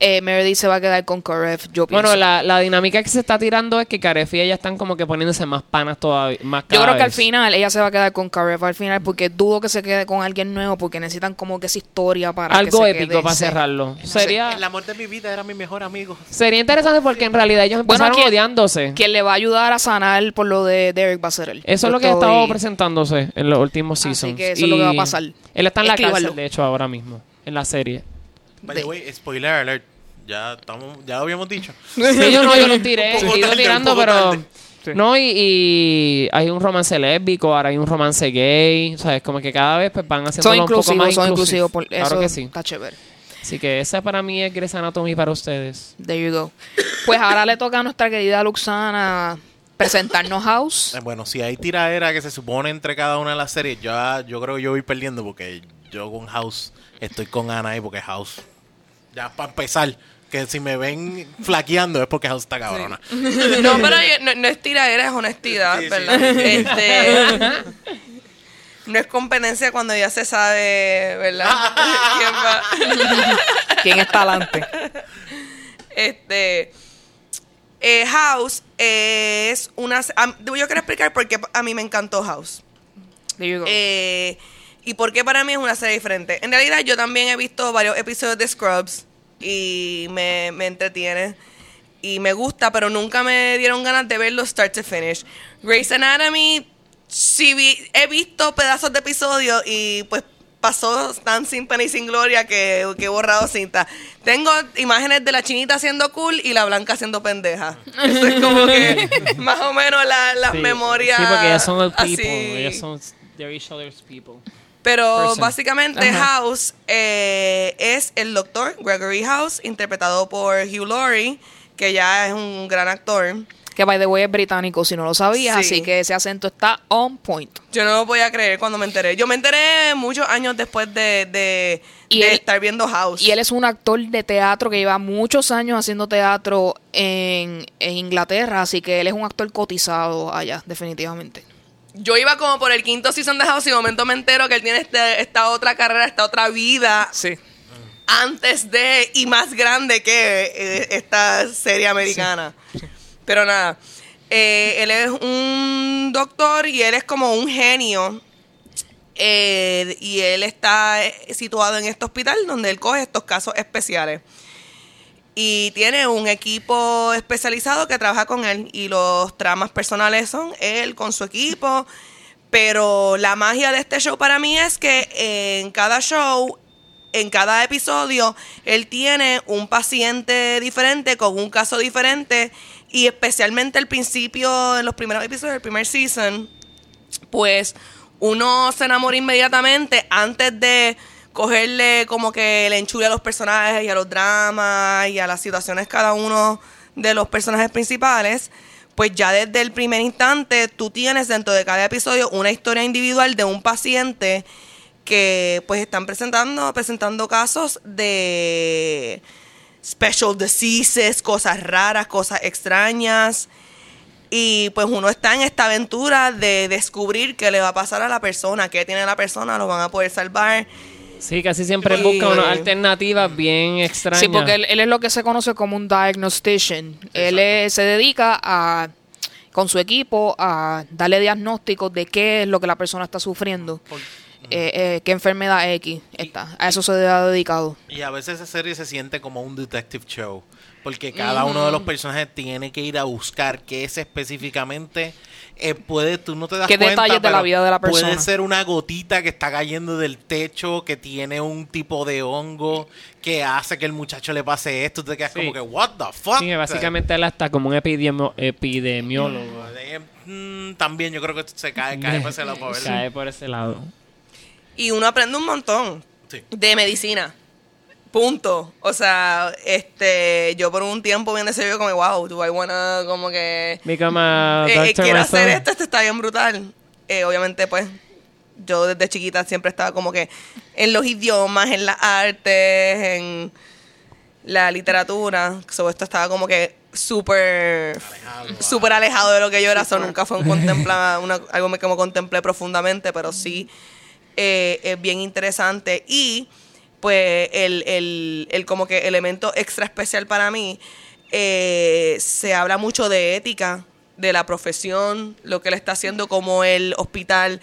[0.06, 2.02] Eh, Meredith se va a quedar con Karef, yo pienso.
[2.06, 4.96] Bueno, la, la dinámica que se está tirando es que Karef y ella están como
[4.96, 6.38] que poniéndose más panas todavía.
[6.42, 9.00] Más Yo creo que al final ella se va a quedar con Karef al final
[9.02, 12.54] porque dudo que se quede con alguien nuevo porque necesitan como que esa historia para
[12.56, 13.22] Algo que se épico quede.
[13.22, 13.44] para Sí.
[13.44, 13.96] cerrarlo.
[14.00, 16.16] El Sería, amor de mi vida era mi mejor amigo.
[16.28, 18.92] sería interesante porque en realidad ellos Bueno, empezaron ¿quién- odiándose.
[18.94, 21.62] Quien le va a ayudar a sanar por lo de Derek va a ser él.
[21.64, 24.36] Eso es lo que ha estado presentándose en los últimos Así seasons.
[24.36, 25.22] que eso es lo que va a pasar.
[25.22, 27.22] Él está en la cárcel, de hecho, ahora mismo.
[27.46, 28.02] En la serie.
[28.62, 29.84] By the way, spoiler alert.
[30.26, 31.72] Ya, estamos, ya lo habíamos dicho.
[31.94, 33.16] Sí, yo no, yo lo tiré.
[33.18, 34.44] He ido tarde, tirando, pero.
[34.94, 38.94] No, y, y hay un romance lésbico, ahora hay un romance gay.
[38.94, 41.70] O sea, es como que cada vez pues, van haciendo un poco más son inclusivos.
[41.70, 42.42] Por Claro que sí.
[42.42, 42.96] está chévere.
[43.40, 45.94] Así que esa para mí es Grey's Anatomy para ustedes.
[46.04, 46.50] There you go.
[47.04, 49.38] Pues ahora le toca a nuestra querida Luxana
[49.76, 50.94] presentarnos House.
[50.94, 54.22] Eh, Bueno, si hay tiraera que se supone entre cada una de las series, ya,
[54.26, 58.00] yo creo que yo voy perdiendo porque yo con House estoy con Ana ahí porque
[58.00, 58.40] House.
[59.14, 59.94] Ya para empezar,
[60.34, 63.00] que si me ven flaqueando es porque House está cabrona.
[63.12, 65.90] No, pero yo- no, no es tiradera, es honestidad, Sí, sí.
[65.90, 66.20] ¿verdad?
[66.24, 67.64] Este,
[68.86, 71.48] no es competencia cuando ya se sabe, ¿verdad?
[72.18, 72.62] ¿Quién va?
[73.82, 74.66] ¿Quién está adelante?
[75.94, 76.72] Este.
[77.80, 80.00] eh, House es una.
[80.16, 82.62] a- yo quiero explicar por qué a mí me encantó House.
[83.38, 83.64] There you go.
[83.68, 84.36] Eh,
[84.84, 86.44] y por qué para mí es una serie diferente.
[86.44, 89.06] En realidad, yo también he visto varios episodios de Scrubs
[89.44, 91.36] y me, me entretiene
[92.02, 95.24] y me gusta, pero nunca me dieron ganas de verlo start to finish.
[95.62, 96.66] Grey's Anatomy,
[97.08, 100.22] sí vi- he visto pedazos de episodios y pues
[100.60, 103.86] pasó tan sin pena y sin gloria que, que he borrado cinta.
[104.22, 107.76] Tengo imágenes de la chinita haciendo cool y la blanca haciendo pendeja.
[108.02, 111.18] Eso es como que más o menos la- las Sí, memorias.
[111.18, 112.12] Sí, porque ellas son el people.
[112.14, 112.56] así.
[112.56, 113.00] Ellas son.
[113.36, 114.36] They're each other's people.
[114.84, 115.40] Pero person.
[115.40, 116.24] básicamente Ajá.
[116.36, 121.40] House eh, es el doctor Gregory House, interpretado por Hugh Laurie,
[121.76, 123.34] que ya es un gran actor.
[123.74, 125.74] que by the way es británico, si no lo sabías, Sí.
[125.74, 127.50] así que ese acento está on point.
[127.72, 129.16] Yo no lo podía creer cuando me enteré.
[129.16, 133.20] Yo me enteré muchos años después de, de, Y de él- estar viendo House.
[133.20, 137.92] Y él es un actor de teatro que lleva muchos años haciendo teatro en, en
[137.96, 141.44] Inglaterra, así que él es un actor cotizado allá, definitivamente.
[141.94, 144.56] Yo iba como por el quinto season de House y de momento me entero que
[144.56, 147.38] él tiene este- esta otra carrera, esta otra vida Sí.
[148.06, 152.52] antes de y más grande que eh, esta serie americana.
[153.24, 153.78] Pero nada,
[154.28, 158.20] eh, él es un doctor y él es como un genio.
[159.16, 164.20] eh, y él está eh, situado en este hospital donde él coge estos casos especiales.
[165.34, 168.68] Y tiene un equipo especializado que trabaja con él.
[168.72, 171.86] Y los tramas personales son él con su equipo.
[172.50, 175.08] Pero la magia de este show para mí es que
[175.60, 176.58] en cada show
[177.14, 182.50] en cada episodio él tiene un paciente diferente con un caso diferente
[182.90, 186.50] y especialmente al principio en los primeros episodios del primer season
[187.30, 187.76] pues
[188.18, 190.96] uno se enamora inmediatamente antes de
[191.34, 195.42] cogerle como que le enchule a los personajes y a los dramas y a las
[195.42, 196.60] situaciones cada uno
[196.96, 198.50] de los personajes principales,
[198.94, 203.34] pues ya desde el primer instante tú tienes dentro de cada episodio una historia individual
[203.34, 204.44] de un paciente
[205.04, 209.20] que pues están presentando presentando casos de
[209.84, 213.48] special diseases, cosas raras, cosas extrañas.
[214.30, 218.08] Y pues uno está en esta aventura de descubrir qué le va a pasar a
[218.08, 220.66] la persona, qué tiene la persona, lo van a poder salvar.
[221.28, 224.20] Sí, casi siempre busca unas alternativas bien extrañas.
[224.20, 226.96] Sí, porque él, él es lo que se conoce como un diagnostician.
[227.12, 228.88] Él es- se dedica a,
[229.52, 233.80] con su equipo, a darle diagnósticos de qué es lo que la persona está sufriendo,
[234.50, 236.56] eh, eh, qué enfermedad X está.
[236.58, 237.76] A eso se ha dedicado.
[237.88, 240.42] Y a veces esa serie se siente como un detective show.
[240.82, 245.14] Porque cada uno de los personajes tiene que ir a buscar qué es específicamente.
[245.56, 247.02] eh, puede, tú no te das ¿Qué cuenta.
[247.04, 248.20] detalles de la vida de la Puede persona?
[248.20, 252.88] ser una gotita que está cayendo del techo, que tiene un tipo de hongo
[253.22, 255.02] que hace que el muchacho le pase esto.
[255.04, 255.38] Te quedas Sí.
[255.38, 256.40] como que, ¿What the fuck?
[256.40, 259.64] Sí, básicamente él está como un epidemio- epidemiólogo.
[260.26, 262.58] Mm, también yo creo que se cae, cae por ese lado.
[262.84, 263.76] Cae por ese lado.
[264.76, 266.42] Y uno aprende un montón Sí.
[266.50, 267.34] de medicina.
[268.14, 268.72] Punto.
[268.80, 273.28] O sea, este, yo por un tiempo bien serio como, wow, do I wanna como
[273.28, 276.72] que Become a eh, eh, quiero hacer esto, esto está bien brutal.
[277.08, 277.88] Eh, obviamente, pues,
[278.64, 280.28] yo desde chiquita siempre estaba como que
[280.76, 282.44] en los idiomas, en las artes,
[283.18, 283.52] en
[284.44, 285.60] la literatura.
[285.68, 288.00] So, esto estaba como que súper
[288.60, 289.84] súper alejado de lo que yo era.
[289.84, 293.68] So, nunca fue un contempla, una, algo que me contemplé profundamente, pero sí
[294.36, 296.04] eh, es bien interesante.
[296.06, 296.48] Y
[297.00, 300.80] pues el, el, el como que elemento extra especial para mí,
[301.32, 303.84] eh, se habla mucho de ética,
[304.16, 307.60] de la profesión, lo que él está haciendo, como el hospital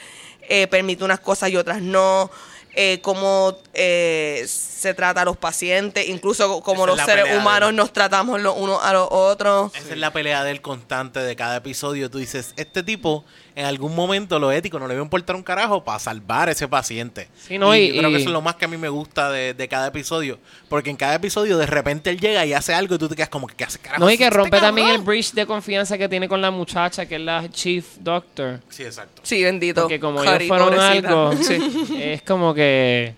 [0.49, 2.29] eh, permite unas cosas y otras no,
[2.75, 4.45] eh, cómo eh,
[4.81, 8.55] se trata a los pacientes, incluso como Esa los seres de humanos nos tratamos los
[8.57, 9.73] unos a los otros.
[9.75, 12.09] Esa es la pelea del constante de cada episodio.
[12.09, 13.23] Tú dices, este tipo
[13.55, 16.53] en algún momento lo ético no le va a importar un carajo para salvar a
[16.53, 17.27] ese paciente.
[17.37, 18.89] Sí, no, y, y- yo creo que eso es lo más que a mí me
[18.89, 20.39] gusta de, de cada episodio.
[20.69, 23.29] Porque en cada episodio de repente él llega y hace algo y tú te quedas
[23.29, 24.03] como que ¿qué hace carajo?
[24.03, 26.49] No, y que este rompe también el cabrón?" bridge de confianza que tiene con la
[26.49, 28.61] muchacha, que es la chief doctor.
[28.69, 29.21] Sí, exacto.
[29.23, 29.81] Sí, bendito.
[29.81, 31.09] Porque como Cari, ellos fueron pobrecita.
[31.09, 31.31] algo,
[31.99, 33.15] es como que...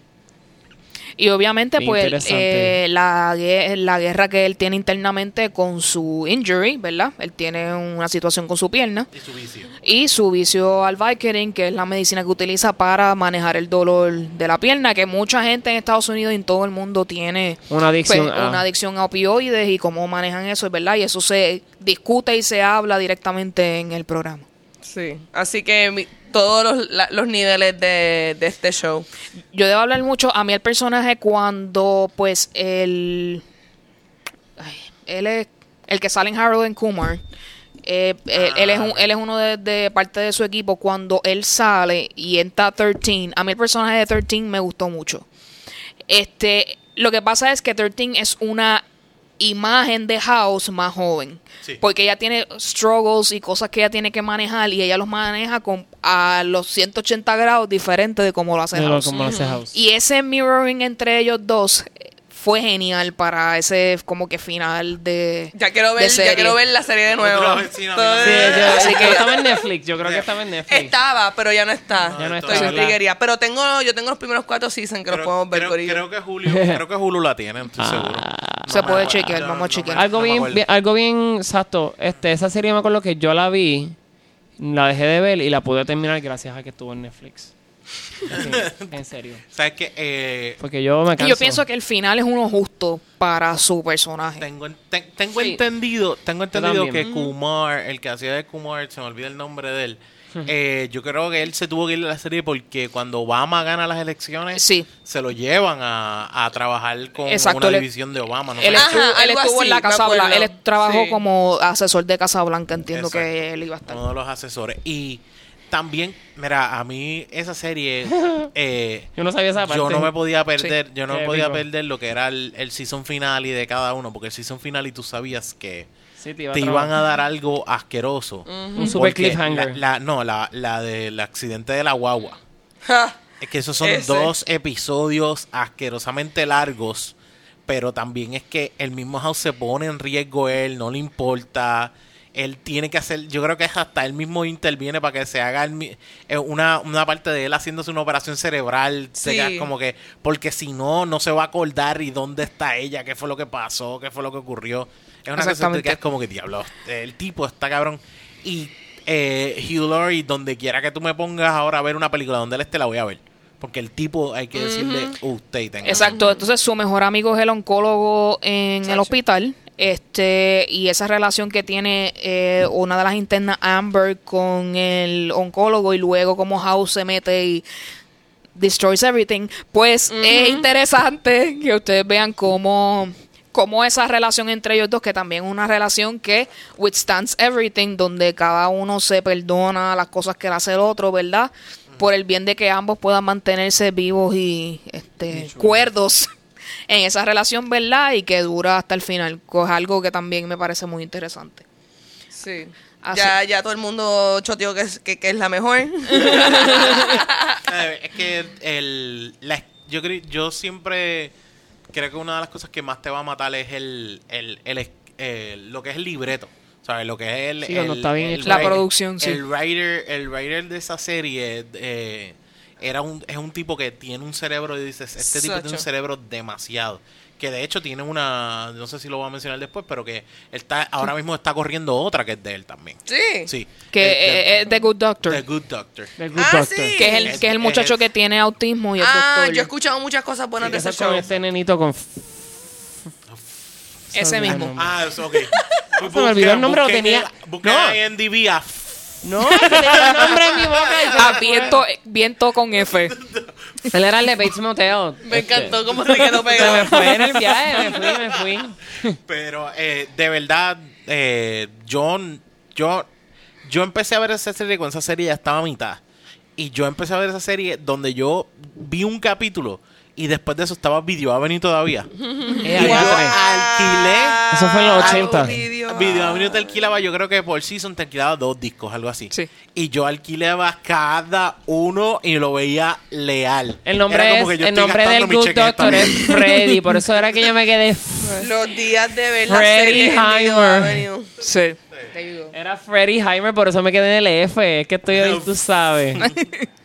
[1.15, 3.35] Y obviamente, pues, eh, la,
[3.75, 7.13] la guerra que él tiene internamente con su injury, ¿verdad?
[7.19, 9.07] Él tiene una situación con su pierna.
[9.13, 9.67] Y su vicio.
[9.83, 14.11] Y su vicio al Vicodin, que es la medicina que utiliza para manejar el dolor
[14.13, 17.57] de la pierna, que mucha gente en Estados Unidos y en todo el mundo tiene
[17.69, 20.95] Una adicción pues, a- una adicción a opioides y cómo manejan eso, ¿verdad?
[20.95, 24.43] Y eso se discute y se habla directamente en el programa.
[24.81, 29.05] Sí, así que mi- todos los, la- los niveles de, de este show.
[29.53, 30.35] Yo debo hablar mucho.
[30.35, 33.41] A mí el personaje cuando, pues, el...
[34.57, 35.47] ay, él es
[35.87, 37.19] el que sale en Harold and Kumar.
[37.83, 40.75] eh, él, él es un- él es uno de, de parte de su equipo.
[40.77, 45.25] Cuando él sale y entra 13, a mí el personaje de 13 me gustó mucho.
[46.07, 48.83] Este, lo que pasa es que 13 es una
[49.39, 51.39] imagen de House más joven.
[51.61, 51.77] Sí.
[51.79, 55.59] Porque ella tiene struggles y cosas que ella tiene que manejar y ella los maneja
[55.61, 59.05] con, a los 180 grados diferentes de cómo lo hace de House.
[59.05, 59.75] como lo hace House.
[59.75, 65.51] Y ese mirroring entre ellos dos eh, fue genial para ese como que final de
[65.53, 67.41] Ya quiero ver, ya quiero ver la serie de nuevo.
[67.73, 67.93] Sí, yo-
[68.77, 70.81] Así que- estaba en Netflix, yo creo que estaba en Netflix.
[70.81, 72.17] Estaba, pero ya no está.
[72.19, 72.57] Ya no Estoy.
[73.17, 76.19] Pero tengo, yo tengo los primeros cuatro seasons que los podemos ver creo- creo que
[76.19, 78.13] Julio, creo que Hulu la tiene, estoy seguro.
[78.67, 79.97] Se No puede chequear, vamos a chequear.
[79.97, 81.93] Algo bien, algo bien exacto.
[81.97, 83.89] Este, esa serie me acuerdo que yo la vi,
[84.59, 87.53] la dejé de ver y la pude terminar gracias a que estuvo en Netflix.
[87.85, 88.25] Sí,
[88.91, 89.35] en serio.
[89.49, 89.91] ¿Sabes qué?
[89.97, 91.27] Eh, Porque yo me Y canso.
[91.29, 94.39] yo pienso que el final es uno justo para su personaje.
[94.39, 95.51] Tengo, en- ten- tengo Sí.
[95.51, 97.11] entendido, tengo entendido que.
[97.11, 99.97] Kumar, el que hacía de Kumar, se me olvida el nombre de él.
[100.47, 103.63] Eh, yo creo que él se tuvo que ir de la serie porque cuando Obama
[103.63, 104.85] gana las elecciones, Sí.
[105.03, 108.53] se lo llevan a, a trabajar con Exacto, una división de Obama.
[108.53, 108.61] ¿no?
[108.61, 110.35] Él Ajá, estuvo, él estuvo así, en la Casa Blanca.
[110.35, 111.09] Él trabajó Sí.
[111.09, 112.73] como asesor de Casa Blanca.
[112.73, 113.25] Entiendo Exacto.
[113.25, 113.95] que él iba a estar.
[113.97, 114.77] uno de los asesores.
[114.83, 115.19] Y
[115.69, 118.05] también, mira, a mí esa serie,
[118.55, 119.77] eh, Yo no sabía esa parte.
[119.77, 122.69] yo no me podía perder, yo no me podía perder lo que era el, el
[122.71, 125.87] season final y de cada uno, porque el season final y tú sabías que
[126.23, 128.43] Sí, te iba iban a dar algo asqueroso.
[128.47, 129.77] Un super cliffhanger.
[129.77, 132.37] La, la- no, la, la del accidente de la guagua.
[133.41, 134.11] Es que esos son Ese.
[134.13, 137.15] dos episodios asquerosamente largos,
[137.65, 141.91] pero también es que el mismo House se pone en riesgo él, no le importa.
[142.33, 145.65] Él tiene que hacer, yo creo que hasta él mismo interviene para que se haga
[145.65, 149.37] el eh, una, una parte de él haciéndose una operación cerebral, Sí.
[149.59, 153.13] como que, porque si no, no se va a acordar y dónde está ella, qué
[153.15, 154.87] fue lo que pasó, qué fue lo que ocurrió.
[155.23, 157.99] Es una cosa que quedas como que diablo, el tipo está cabrón.
[158.43, 158.69] Y
[159.05, 162.55] eh, Hugh Laurie, donde quiera que tú me pongas ahora a ver una película donde
[162.55, 163.19] él esté, la voy a ver.
[163.59, 165.87] Porque el tipo, hay que decirle, usted y tenga.
[165.87, 169.55] Exacto, entonces su mejor amigo es el oncólogo en el hospital.
[169.77, 175.93] Este, y esa relación que tiene eh, una de las internas, Amber, con el oncólogo,
[175.93, 177.63] y luego como House se mete y
[178.53, 183.07] destroys everything, pues es interesante que ustedes vean cómo,
[183.53, 188.35] cómo esa relación entre ellos dos, que también es una relación que withstands everything, donde
[188.35, 191.49] cada uno se perdona las cosas que le hace el otro, ¿verdad?
[191.97, 196.27] Por el bien de que ambos puedan mantenerse vivos y este, cuerdos
[196.89, 198.11] en esa relación, ¿verdad?
[198.13, 201.65] Y que dura hasta el final, que es algo que también me parece muy interesante.
[202.29, 202.65] Sí.
[203.01, 205.79] Así- Ya, ya todo el mundo choteó que es, que, que es la mejor.
[208.01, 211.31] Es que el, la- yo, yo siempre
[211.93, 214.59] creo que una de las cosas que más te va a matar es el, el,
[214.65, 216.49] el es- el- lo que es el libreto.
[216.81, 217.07] ¿Sabes?
[217.07, 217.63] Lo que es el.
[217.65, 218.41] Sí, está bien.
[218.45, 219.29] La writer- producción, sí.
[219.29, 222.33] El writer, el writer de esa serie eh,
[222.81, 225.81] era un, es un tipo que tiene un cerebro y dices: Este tipo tiene un
[225.81, 226.99] cerebro demasiado.
[227.39, 228.71] Que de hecho tiene una.
[228.73, 231.53] No sé si lo voy a mencionar después, pero que él está, ahora mismo está
[231.53, 232.97] corriendo otra que es de él también.
[233.03, 233.45] Sí.
[233.47, 233.67] Sí.
[233.91, 235.33] Que Eh, eh, es The Good Doctor.
[235.33, 236.07] The Good Doctor.
[236.17, 236.77] The Good Ah, Doctor.
[236.77, 236.95] sí.
[236.97, 239.33] que es el, Es- que es el muchacho es- que tiene autismo y es Ah,
[239.39, 239.53] doctor.
[239.55, 241.15] yo he escuchado muchas cosas buenas de Ese es con show.
[241.17, 241.93] este nenito con...
[244.13, 244.75] Ese mismo.
[244.77, 245.33] Ah, es ok.
[245.99, 247.91] Se me olvidó el nombre, lo tenía- No.
[247.93, 248.63] en IMDb a
[249.23, 250.89] No, es tenía el nombre en mi boca.
[251.17, 253.09] Ah, viento, viento con F.
[253.91, 255.13] Él era el de Bates Motel.
[255.25, 256.85] Me Este, encantó cómo se quedó Se me pegado.
[256.85, 259.15] fue en el viaje, me fui, me fui.
[259.25, 262.17] Pero eh, de verdad, eh, yo,
[262.75, 263.05] yo,
[263.69, 265.97] yo empecé a ver esa serie cuando esa serie ya estaba a mitad.
[266.55, 269.79] Y yo empecé a ver esa serie donde yo vi un capítulo
[270.15, 272.05] y después de eso estaba Video Avenue todavía.
[272.17, 274.15] Y yo alquilé.
[274.53, 275.43] Eso fue en los Ah, 80.
[275.43, 275.95] video.
[275.95, 279.29] Video Avenue te alquilaba, yo creo que por season te alquilaba dos discos, algo así.
[279.31, 279.49] Sí.
[279.75, 283.79] Y yo alquilaba cada uno y lo veía leal.
[283.83, 286.81] El nombre, Era es, como que yo el estoy nombre del Good Doctor es Freddy,
[286.81, 287.95] por eso era que yo me quedé.
[288.47, 291.19] Los días de ver la Freddy Heimer.
[291.39, 291.75] Sí.
[292.53, 294.81] Era Freddy Heimer, por eso me quedé en el F.
[294.81, 296.17] Es que estoy ahí, tú sabes.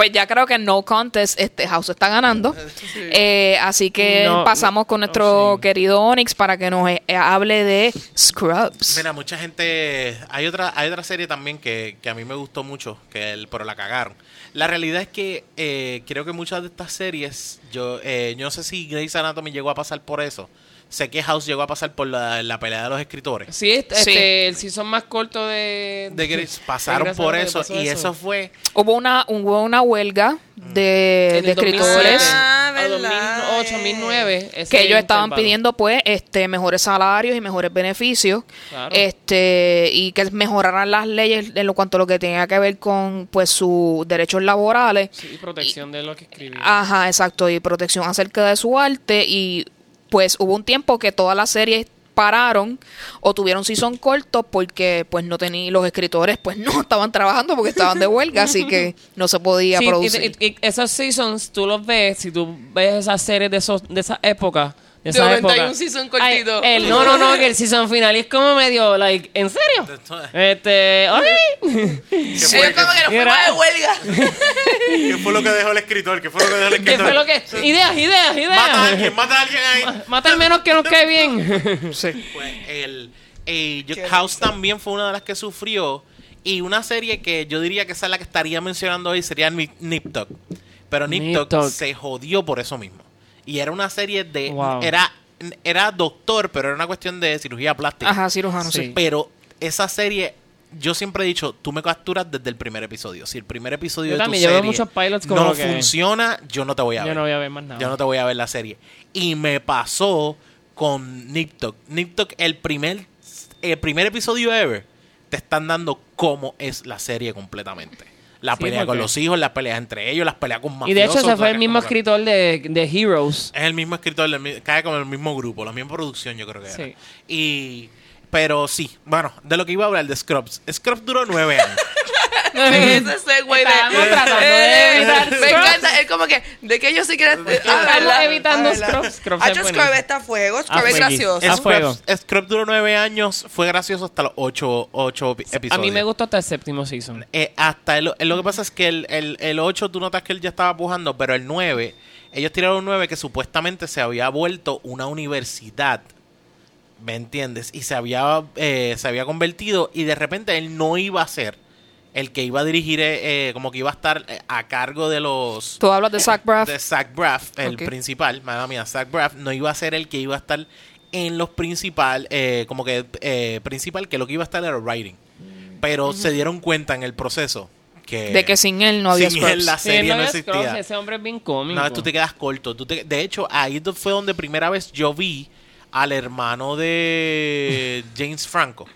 [0.00, 2.56] Pues ya creo que en No Contest este House está ganando.
[3.12, 5.60] Eh, así que No, pasamos con nuestro sí.
[5.60, 8.96] querido Onyx para que nos eh, hable de Scrubs.
[8.96, 10.16] Mira, mucha gente.
[10.30, 13.48] Hay otra, hay otra serie también que, que a mí me gustó mucho, que el,
[13.48, 14.14] pero la cagaron.
[14.54, 18.50] La realidad es que eh, creo que muchas de estas series, yo, eh, yo no
[18.50, 20.48] sé si Grey's Anatomy llegó a pasar por eso.
[20.90, 23.54] Sé que House llegó a pasar por la, la pelea de los escritores.
[23.54, 24.10] Sí, este, Sí.
[24.10, 26.10] este, el season más corto de.
[26.12, 31.50] De pasaron por eso y eso fue Hubo una, hubo una huelga de, En de
[31.50, 34.50] el 2007, escritores Ah, a verdad, 2008, 2009.
[34.54, 35.42] ese que ellos estaban intervalo.
[35.42, 38.94] pidiendo pues este mejores salarios y mejores beneficios Claro.
[38.94, 42.78] este y que mejoraran las leyes en lo cuanto a lo que tenga que ver
[42.78, 46.56] con pues sus derechos laborales Sí, protección de lo que escribí.
[46.60, 49.64] Ajá, exacto, y protección acerca de su arte y
[50.10, 52.78] pues hubo un tiempo que todas las series pararon
[53.20, 57.70] o tuvieron season cortos porque pues no tenían los escritores pues no estaban trabajando porque
[57.70, 60.36] estaban de huelga, así que no se podía Sí, producir.
[60.38, 64.00] y, y esos seasons tú los ves, si tú ves esas series de, esos, de
[64.00, 64.74] esa época.
[65.02, 65.68] De, De esa momento hay época.
[65.70, 66.62] un season Ay, cortito.
[66.62, 69.88] el- no, no, no, que el season final es como medio, like, ¿en serio?
[70.34, 71.24] Este, ok.
[72.10, 73.94] Ellos como que nos fuimos de huelga.
[74.88, 76.20] ¿Qué fue lo que dejó el escritor?
[76.20, 77.06] ¿Qué fue lo que dejó el ¿Qué escritor?
[77.06, 77.66] fue lo que?
[77.66, 79.14] Ideas, ideas, Mata a alguien, ideas.
[79.14, 80.02] mata a alguien ahí.
[80.06, 81.90] Mata al menos que nos quede bien.
[81.94, 82.08] Sí.
[82.34, 83.10] Pues el,
[83.46, 86.04] eh, yo- House también fue una de las que sufrió.
[86.44, 89.50] Y una serie que yo diría que esa es la que estaría mencionando hoy sería
[89.50, 90.28] Nip, Tuck.
[90.88, 91.68] Pero Nip, Nip Tuck Tuck.
[91.70, 92.98] se jodió por eso mismo.
[93.46, 94.50] Y era una serie de.
[94.50, 94.80] Wow.
[94.82, 95.12] Era,
[95.64, 98.10] era doctor, pero era una cuestión de cirugía plástica.
[98.10, 98.86] Ajá, cirujano, sí.
[98.86, 98.92] Sí.
[98.94, 100.34] Pero esa serie.
[100.78, 103.26] Yo siempre he dicho, tú me capturas desde el primer episodio.
[103.26, 106.38] Si el primer episodio Yo de también, tu yo veo muchos pilots como no funciona,
[106.48, 107.16] yo no te voy a Yo ver.
[107.16, 107.80] no voy a ver más nada.
[107.80, 108.76] Yo no te voy a ver la serie.
[109.12, 110.36] Y me pasó
[110.76, 111.74] con Nip Tuck.
[111.88, 113.04] Nip Tuck, el primer,
[113.62, 114.86] el primer episodio ever,
[115.28, 118.04] te están dando cómo es la serie completamente.
[118.40, 120.90] La Sí, pelea con los hijos, las peleas entre ellos, las peleas con mafiosos.
[120.90, 123.52] Y de hecho ese fue el mismo escritor de, de Heroes.
[123.54, 126.62] Es el mismo escritor, el cae con el mismo grupo, la misma producción yo creo
[126.62, 126.76] que era.
[126.76, 126.94] Sí.
[127.28, 127.90] Y...
[128.30, 130.62] Pero sí, bueno, de lo que iba a hablar de Scrubs.
[130.70, 131.76] Scrubs duró nueve años.
[132.66, 133.60] Ese de...
[133.60, 135.52] Estábamos tratando de evitar Me Scrubs.
[135.52, 136.00] encanta.
[136.00, 137.48] Es como que, ¿de qué yo sí quiero...
[137.50, 139.06] Estamos evitando Scrubs.
[139.20, 139.68] Es buenísimo.
[139.68, 140.60] Scrubs está a fuego.
[140.60, 140.96] Es fuego.
[140.96, 141.50] gracioso.
[141.52, 141.94] A fuego.
[141.94, 145.72] Scrubs, Scrubs duró nueve años, fue gracioso hasta los ocho, ocho epi- episodios.
[145.72, 147.24] A mí me gustó hasta el séptimo season.
[147.32, 150.32] Eh, hasta el, lo que pasa es que el, el, el 8 tú notas que
[150.32, 151.94] él ya estaba pujando, pero el 9,
[152.32, 156.02] ellos tiraron un 9 que supuestamente se había vuelto una universidad.
[157.02, 157.70] ¿Me entiendes?
[157.72, 161.56] Y se había, eh, se había convertido y de repente él no iba a ser
[162.12, 165.08] el que iba a dirigir, eh, eh, como que iba a estar eh, a cargo
[165.08, 165.78] de los...
[165.78, 166.68] Tú hablas de Zach Braff.
[166.68, 170.18] De Zach Braff, el principal, madre mía, Zach Braff no iba a ser el que
[170.18, 170.66] iba a estar
[171.12, 174.76] en los principal, eh, como que eh, principal, que lo que iba a estar era
[174.78, 175.14] writing.
[175.80, 177.70] Pero se dieron cuenta en el proceso
[178.04, 178.30] que...
[178.32, 180.78] de que sin él no había sin él la serie él no Scrubs, existía.
[180.78, 181.80] ese hombre es bien cómico.
[181.80, 182.74] No, tú te quedas corto.
[182.76, 185.48] Tú te- de hecho, ahí fue donde primera vez yo vi
[185.90, 188.86] al hermano de James Franco.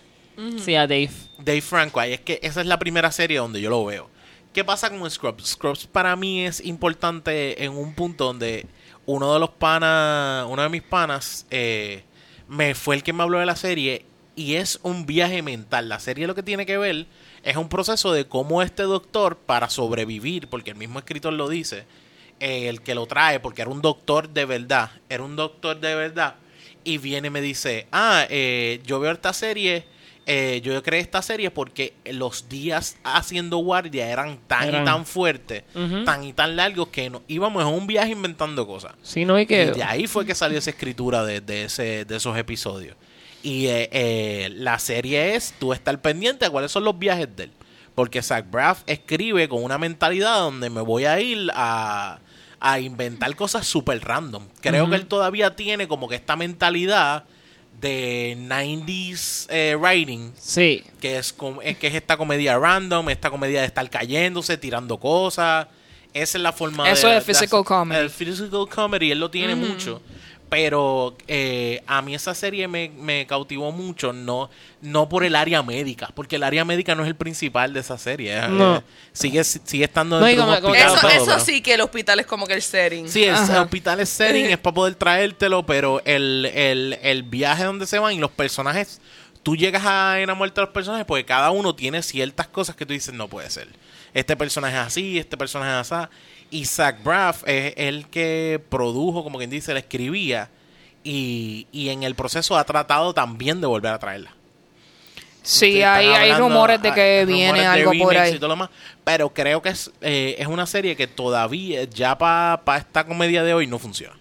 [0.57, 1.11] Sí, a Dave.
[1.37, 4.09] Dave Franco, ahí es que esa es la primera serie donde yo lo veo.
[4.53, 5.45] ¿Qué pasa con Scrubs?
[5.45, 8.65] Scrubs para mí es importante en un punto donde
[9.05, 12.03] uno de los panas, uno de mis panas, eh,
[12.47, 15.89] me fue el que me habló de la serie y es un viaje mental.
[15.89, 17.05] La serie lo que tiene que ver
[17.43, 21.85] es un proceso de cómo este doctor, para sobrevivir, porque el mismo escritor lo dice,
[22.39, 25.95] eh, el que lo trae, porque era un doctor de verdad, era un doctor de
[25.95, 26.35] verdad,
[26.83, 29.85] y viene y me dice, ah, eh, yo veo esta serie,
[30.27, 35.05] eh, yo creé esta serie porque los días haciendo guardia eran tan Eran- y tan
[35.05, 35.63] fuertes,
[36.05, 38.93] tan y tan largos que no, íbamos en un viaje inventando cosas.
[39.03, 39.65] Sí, no, y que...
[39.65, 42.95] Y de ahí fue que salió esa escritura de, de ese, de esos episodios.
[43.43, 47.43] Y eh, eh, la serie es tú estar pendiente a cuáles son los viajes de
[47.43, 47.51] él.
[47.93, 52.19] Porque Zach Braff escribe con una mentalidad donde me voy a ir a,
[52.59, 54.47] a inventar cosas súper random.
[54.61, 57.25] Creo que él todavía tiene como que esta mentalidad
[57.81, 60.83] de 90s eh, writing Sí.
[60.99, 65.67] que es, que es esta comedia random, esta comedia de estar cayéndose, tirando cosas.
[66.13, 67.17] esa es la forma Eso de...
[67.17, 67.99] es physical de- comedy.
[68.01, 70.01] El physical comedy, él lo tiene mucho.
[70.57, 74.49] Pero eh, a mí esa serie me, me cautivó mucho, no,
[74.81, 77.97] no por el área médica, porque el área médica no es el principal de esa
[77.97, 78.37] serie.
[78.37, 78.81] eh, No.
[79.11, 81.61] sigue, sigue estando No, dentro de un como- como- hospital Eso, todo, eso pero- sí
[81.61, 83.09] que el hospital es como que el setting.
[83.09, 83.63] Sí, el Ajá.
[83.63, 88.13] hospital es setting, es para poder traértelo, pero el, el, el viaje donde se van
[88.13, 89.01] y los personajes,
[89.43, 92.93] tú llegas a enamorarte de los personajes porque cada uno tiene ciertas cosas que tú
[92.93, 93.67] dices, no puede ser.
[94.13, 96.07] Este personaje es así, este personaje es así.
[96.51, 100.49] Y Zach Braff es el que produjo, como quien dice, la escribía.
[101.03, 104.31] Y, y en el proceso ha tratado también de volver a traerla.
[105.43, 108.33] Sí, hay, hay rumores de que hay viene rumores de algo por ahí.
[108.33, 108.69] y todo lo demás,
[109.03, 113.53] pero creo que es, eh, es una serie que todavía, ya para esta comedia de
[113.53, 114.15] hoy, no funciona.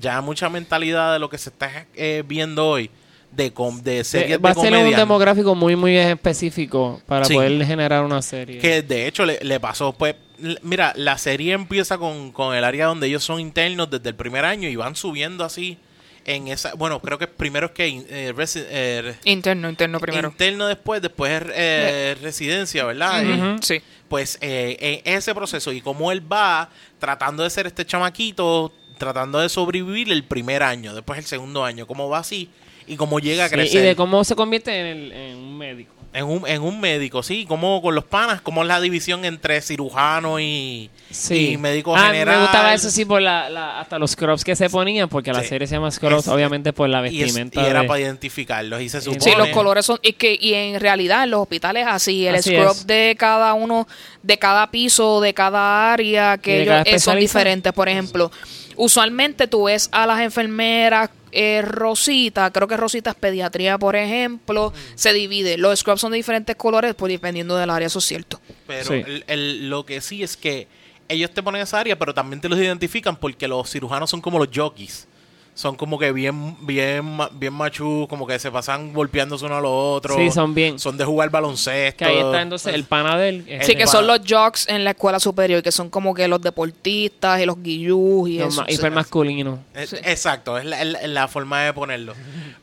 [0.00, 2.88] Ya mucha mentalidad de lo que se está eh, viendo hoy,
[3.30, 7.34] de, com- de series va de a ser un demográfico muy, muy específico para Sí.
[7.34, 8.58] poder generar una serie.
[8.58, 10.14] Que de hecho le, le pasó, pues,
[10.62, 14.44] mira, la serie empieza con, con el área donde ellos son internos desde el primer
[14.44, 15.78] año y van subiendo así
[16.24, 20.28] en esa, bueno, creo que primero es que eh, resi- eh, Interno, interno primero.
[20.28, 23.24] interno después, después eh, residencia, ¿verdad?
[23.24, 23.56] Eh, Ujú.
[23.62, 23.80] Sí.
[24.08, 29.40] pues eh, en ese proceso y cómo él va tratando de ser este chamaquito, tratando
[29.40, 32.48] de sobrevivir el primer año, después el segundo año, cómo va así
[32.86, 35.58] y cómo llega a Sí, crecer y de cómo se convierte en, el- en un
[35.58, 35.92] médico.
[36.14, 39.60] En, un, en un médico, sí, cómo con los panas, cómo es la división entre
[39.62, 40.90] cirujano y,
[41.30, 42.36] y médico ah, general.
[42.36, 45.40] Me gustaba eso sí por la, la- hasta los scrubs que se ponían, porque la
[45.42, 45.48] Sí.
[45.48, 47.66] serie se llama Scrubs, Es- obviamente por la y, es- y vestimenta.
[47.66, 50.78] era de- para identificarlos y se supone Sí, los colores son y que y en
[50.80, 52.86] realidad en los hospitales así el Así scrub es.
[52.86, 53.88] de cada uno
[54.22, 58.30] de cada piso de cada área que ellos cada son diferentes por ejemplo
[58.76, 64.70] usualmente tú ves a las enfermeras eh, Rosita, creo que Rosita es pediatría, por ejemplo,
[64.74, 64.92] Mm.
[64.96, 65.56] se divide.
[65.56, 68.38] Los scrubs son de diferentes colores, pues dependiendo del área, eso es cierto.
[68.66, 68.94] Pero Sí.
[69.06, 70.68] el- el- lo que sí es que
[71.08, 74.38] ellos te ponen esa área, pero también te los identifican porque los cirujanos son como
[74.38, 75.08] los jockeys.
[75.54, 79.60] Son como que bien, bien, ma- bien machú, como que se pasan golpeándose uno a
[79.60, 80.16] los otros.
[80.16, 80.78] Sí, son bien.
[80.78, 81.98] Son de jugar baloncesto.
[81.98, 83.44] Que ahí está entonces el pana de él.
[83.62, 86.40] Sí, eh, que son los jocks en la escuela superior, que son como que los
[86.40, 88.64] deportistas y los guillús y los eso.
[88.66, 89.58] hipermasculinos.
[89.74, 89.96] Eh, Sí.
[90.04, 92.14] Exacto, es la, forma de ponerlo.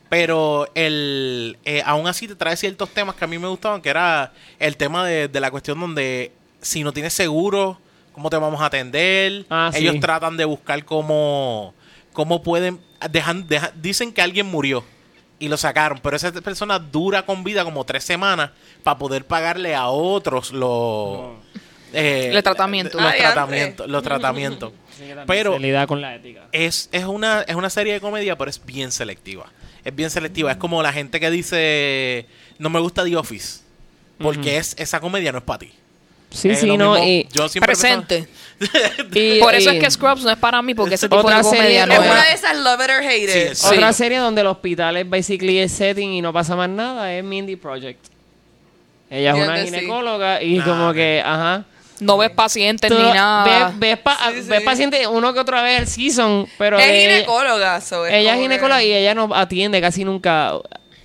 [0.08, 3.88] Pero el eh, aún así te trae ciertos temas que a mí me gustaban, que
[3.90, 7.78] era el tema de, de la cuestión donde si no tienes seguro,
[8.12, 9.46] ¿cómo te vamos a atender?
[9.48, 9.78] Ah, sí.
[9.78, 11.72] Ellos tratan de buscar cómo,
[12.12, 12.80] cómo pueden...
[13.10, 14.84] Dejan, deja- dicen que alguien murió
[15.38, 18.50] y lo sacaron, pero esa persona dura con vida como tres semanas
[18.82, 21.30] para poder pagarle a otros los...
[21.94, 22.98] eh, El tratamiento.
[23.00, 23.88] Los Ay, tratamientos.
[23.88, 24.72] Los tratamientos.
[25.26, 26.46] Pero con la ética.
[26.52, 29.46] es, es, una, es una serie de comedia, pero es bien selectiva.
[29.82, 30.50] Es bien selectiva.
[30.50, 32.26] Es como la gente que dice,
[32.58, 33.60] no me gusta The Office.
[34.18, 35.72] Porque es, esa comedia no es para ti.
[36.30, 36.96] Sí, sí, no.
[36.98, 38.28] Y, yo siempre Presente.
[39.14, 41.38] y- Por eso y- es que Scrubs no es para mí, porque ese tipo Otra
[41.38, 43.54] de comedia serie- no es una de esas love it or hate it.
[43.54, 43.98] Sí, Otra Sí.
[43.98, 47.56] serie donde el hospital es basically el setting y no pasa más nada es Mindy
[47.56, 48.06] Project.
[49.10, 51.64] Ella es una ginecóloga y Ah, como que, ajá.
[51.98, 53.68] No ves pacientes Tú ni nada.
[53.68, 54.48] Ves, ves, pa- Sí, sí.
[54.48, 58.34] ves paciente uno que otra vez el season, pero es ella- ginecóloga, so es ella
[58.36, 60.52] es ginecóloga que- y ella no atiende casi nunca.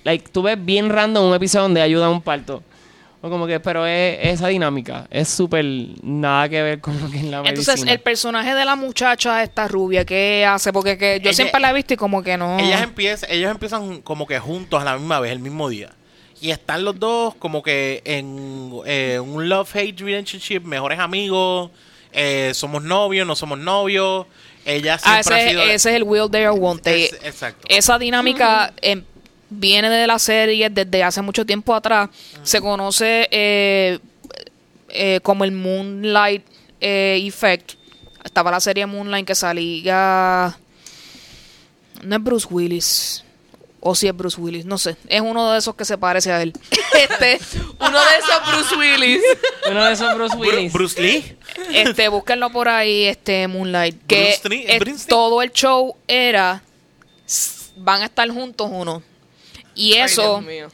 [0.04, 2.62] Like, tú ves bien random un episodio donde ayuda a un parto.
[3.26, 5.06] O como que, pero es, esa dinámica.
[5.10, 5.64] Es súper
[6.02, 7.92] nada que ver con lo que es la Entonces, medicina.
[7.92, 10.72] el personaje de la muchacha, esta rubia, ¿qué hace?
[10.72, 12.58] Porque que yo Ella- siempre la he visto y como que no.
[12.58, 15.90] Ellas empiezan, ellos empiezan como que juntos a la misma vez, el mismo día.
[16.40, 21.70] Y están los dos como que en eh, un love-hate relationship, mejores amigos,
[22.12, 24.26] eh, somos novios, no somos novios.
[24.64, 25.62] Ella Ah, siempre ese, ha sido...
[25.62, 27.04] ese es el Will They or Won't They.
[27.04, 27.66] Es- exacto.
[27.70, 29.02] Esa dinámica em,
[29.50, 32.08] viene de la serie desde hace mucho tiempo atrás.
[32.42, 33.98] Se conoce eh,
[34.88, 36.44] eh, como el Moonlight
[36.80, 37.72] eh, Effect.
[38.24, 40.56] Estaba la serie Moonlight que salía.
[42.02, 43.22] No es Bruce Willis.
[43.80, 44.96] O si es Bruce Willis, no sé.
[45.06, 46.52] Es uno de esos que se parece a él.
[46.96, 47.38] Este,
[47.78, 49.20] Uno de esos Bruce Willis.
[49.70, 50.72] Uno de esos Bruce Bru- Willis.
[50.72, 51.36] Bruce Lee.
[51.74, 54.06] este, búsquenlo por ahí, este Moonlight.
[54.06, 55.06] Que Bruce Lee- Bruce Lee.
[55.08, 56.62] todo el show era.
[57.76, 59.02] Van a estar juntos uno.
[59.76, 60.40] Y Ay, eso.
[60.40, 60.68] Dios mío.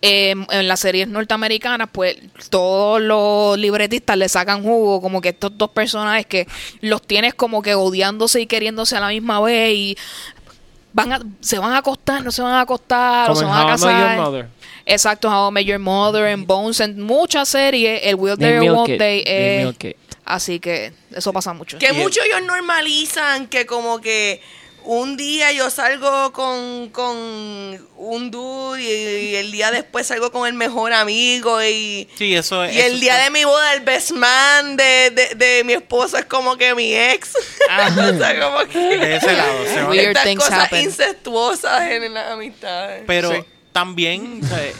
[0.00, 2.16] eh, en las series norteamericanas, pues
[2.50, 6.46] todos los libretistas le sacan jugo, como que estos dos personajes que
[6.80, 9.98] los tienes como que odiándose y queriéndose a la misma vez y
[10.92, 13.62] van a, se van a acostar, no se van a acostar, o se van a
[13.64, 14.16] How casar.
[14.16, 14.48] Your Mother.
[14.86, 19.64] Exacto, How I Met Your Mother, en Bones, en muchas series, el Will There eh,
[19.64, 19.96] milk it.
[20.26, 21.78] así que eso pasa mucho.
[21.78, 24.42] Que muchos ellos normalizan que como que
[24.84, 27.16] un día yo salgo con, con
[27.96, 32.64] un dude y, y el día después salgo con el mejor amigo y, Sí, eso
[32.66, 36.26] y el día de mi boda el best man de, de, de mi esposo es
[36.26, 37.34] como que mi ex.
[37.36, 39.64] o sea, como que De ese lado.
[39.66, 39.88] se va.
[39.90, 40.84] Weird estas things cosas happen.
[40.84, 43.04] incestuosas en las amistades.
[43.06, 43.38] Pero Sí.
[43.72, 44.70] también, sea,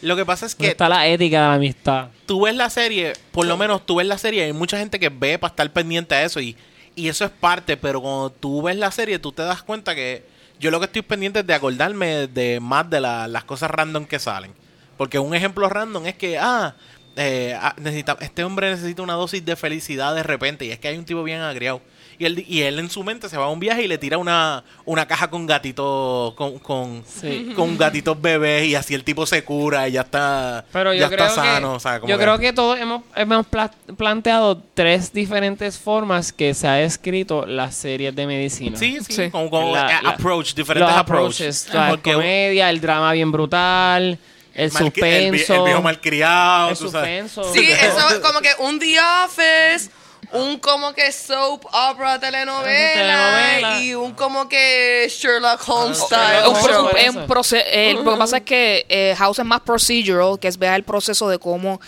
[0.00, 2.08] lo que pasa es ¿Dónde que está la ética de la amistad?
[2.26, 5.08] tú ves la serie, por lo menos tú ves la serie, hay mucha gente que
[5.10, 6.56] ve para estar pendiente a eso y,
[6.94, 10.24] y eso es parte, pero cuando tú ves la serie, tú te das cuenta que
[10.60, 14.04] yo lo que estoy pendiente es de acordarme de más de la- las cosas random
[14.06, 14.52] que salen.
[14.96, 16.74] Porque un ejemplo random es que, ah,
[17.16, 20.88] eh, ah, necesita, este hombre necesita una dosis de felicidad de repente y es que
[20.88, 21.80] hay un tipo bien agriado.
[22.22, 24.16] Y él, y él en su mente se va a un viaje y le tira
[24.16, 27.52] una, una caja con gatitos, con, con, Sí.
[27.56, 31.08] con gatitos bebés y así el tipo se cura y ya está, Pero yo ya
[31.08, 31.74] creo está que, sano.
[31.74, 36.54] o sea, como yo creo que todos hemos, hemos pla- planteado tres diferentes formas que
[36.54, 38.76] se ha escrito las series de medicina.
[38.78, 39.30] Sí, sí, Sí.
[39.30, 41.66] como, como, La- eh, la- approach, diferentes Los approaches.
[41.66, 44.16] approaches, la Porque comedia, el drama bien brutal,
[44.54, 45.54] el mal- el, suspenso.
[45.56, 47.32] el viejo malcriado, el tú sabes.
[47.32, 47.52] suspenso.
[47.52, 49.90] Sí, eso es como que un The Office,
[50.32, 53.80] un como que soap opera telenovela, Telenovela.
[53.82, 56.64] y un como que Sherlock Holmes Ah, style Un Holmes.
[56.66, 57.18] pro- eso.
[57.18, 60.58] un proce- eh, Lo que pasa es que eh, House es más procedural, que es
[60.58, 61.80] ver el proceso de cómo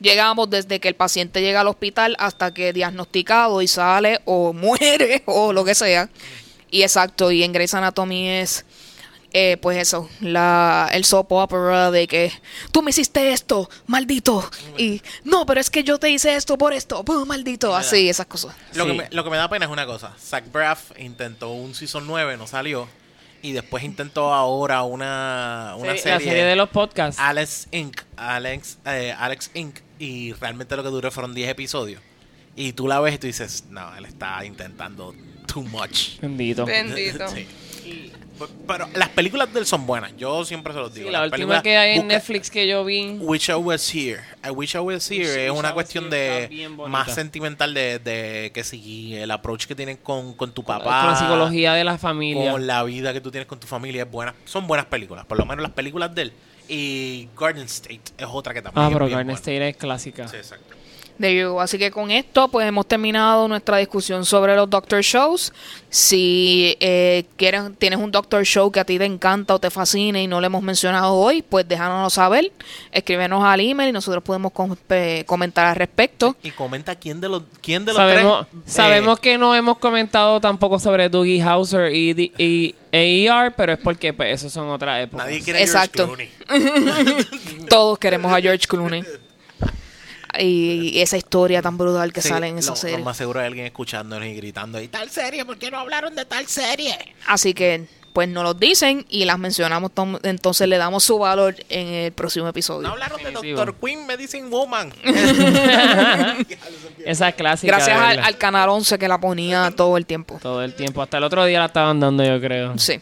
[0.00, 5.22] llegamos desde que el paciente llega al hospital hasta que diagnosticado y sale o muere
[5.26, 6.08] o lo que sea.
[6.70, 8.64] Y exacto, y en Grey's Anatomy es
[9.32, 12.32] eh, pues eso, la, el soap opera de que
[12.70, 14.48] tú me hiciste esto, maldito.
[14.76, 17.26] Y no, pero es que yo te hice esto por esto, ¡pum!
[17.26, 17.74] maldito.
[17.74, 18.54] Así, esas cosas.
[18.74, 20.14] Lo, que me, lo que me da pena es una cosa.
[20.20, 22.88] Zach Braff intentó un Season 9, no salió.
[23.44, 27.20] Y después intentó ahora una, una Sí, serie, La serie de los podcasts.
[27.20, 28.00] Alex Inc.
[28.16, 29.80] Alex, eh, Alex Inc.
[29.98, 32.00] Y realmente lo que duró fueron 10 episodios.
[32.54, 35.14] Y tú la ves y tú dices, no, él está intentando
[35.46, 36.20] too much.
[36.20, 36.64] Bendito.
[36.66, 37.26] Bendito.
[37.82, 38.12] Sí.
[38.66, 40.16] Pero las películas de él son buenas.
[40.16, 41.06] Yo siempre se los digo.
[41.06, 43.16] Sí, la Las última que hay en busca- Netflix que yo vi.
[43.20, 44.20] Wish I Was Here.
[44.44, 48.50] I Wish I Was Here Wish- es Wish una cuestión de más sentimental de, de
[48.52, 51.98] que si el approach que tienen con, con tu papá, Con la psicología de la
[51.98, 52.50] familia.
[52.52, 54.34] con la vida que tú tienes con tu familia es buena.
[54.44, 56.32] Son buenas películas, por lo menos las películas de él.
[56.68, 59.34] Y Garden State es otra que también Ah, es pero Garden buena.
[59.38, 60.28] State es clásica.
[60.28, 60.74] Sí, exacto.
[61.18, 61.60] De You.
[61.60, 65.52] Así que con esto, pues hemos terminado nuestra discusión sobre los Doctor Shows.
[65.88, 70.20] Si eh, quieres, tienes un Doctor Show que a ti te encanta o te fascina
[70.20, 72.50] y no lo hemos mencionado hoy, pues déjanoslo saber.
[72.90, 76.34] Escríbenos al email y nosotros podemos com- pe- comentar al respecto.
[76.42, 78.62] Y comenta quién de los, quién de los Sabemos, tres.
[78.62, 83.78] eh, sabemos que no hemos comentado tampoco sobre Dougie Hauser y, y AER, pero es
[83.78, 85.26] porque pues, esos son otras épocas.
[85.26, 86.06] nadie quiere a Exacto.
[86.06, 87.66] George Clooney.
[87.68, 89.02] Todos queremos a George Clooney.
[90.38, 92.98] Y esa historia tan brutal que Sí, sale en esa lo- serie.
[92.98, 96.14] Lo más seguro hay alguien escuchándonos y gritando ahí, tal serie, ¿por qué no hablaron
[96.14, 96.96] de tal serie?
[97.26, 99.90] Así que, pues nos los dicen y las mencionamos,
[100.22, 102.82] entonces le damos su valor en el próximo episodio.
[102.88, 103.30] No hablaron de.
[103.32, 104.92] Doctor Queen Medicine Woman.
[107.04, 107.74] Esa es clásica.
[107.76, 110.38] Gracias al, al Canal 11 que la ponía todo el tiempo.
[110.42, 111.02] Todo el tiempo.
[111.02, 112.78] Hasta el otro día la estaban dando, yo creo.
[112.78, 113.00] Sí.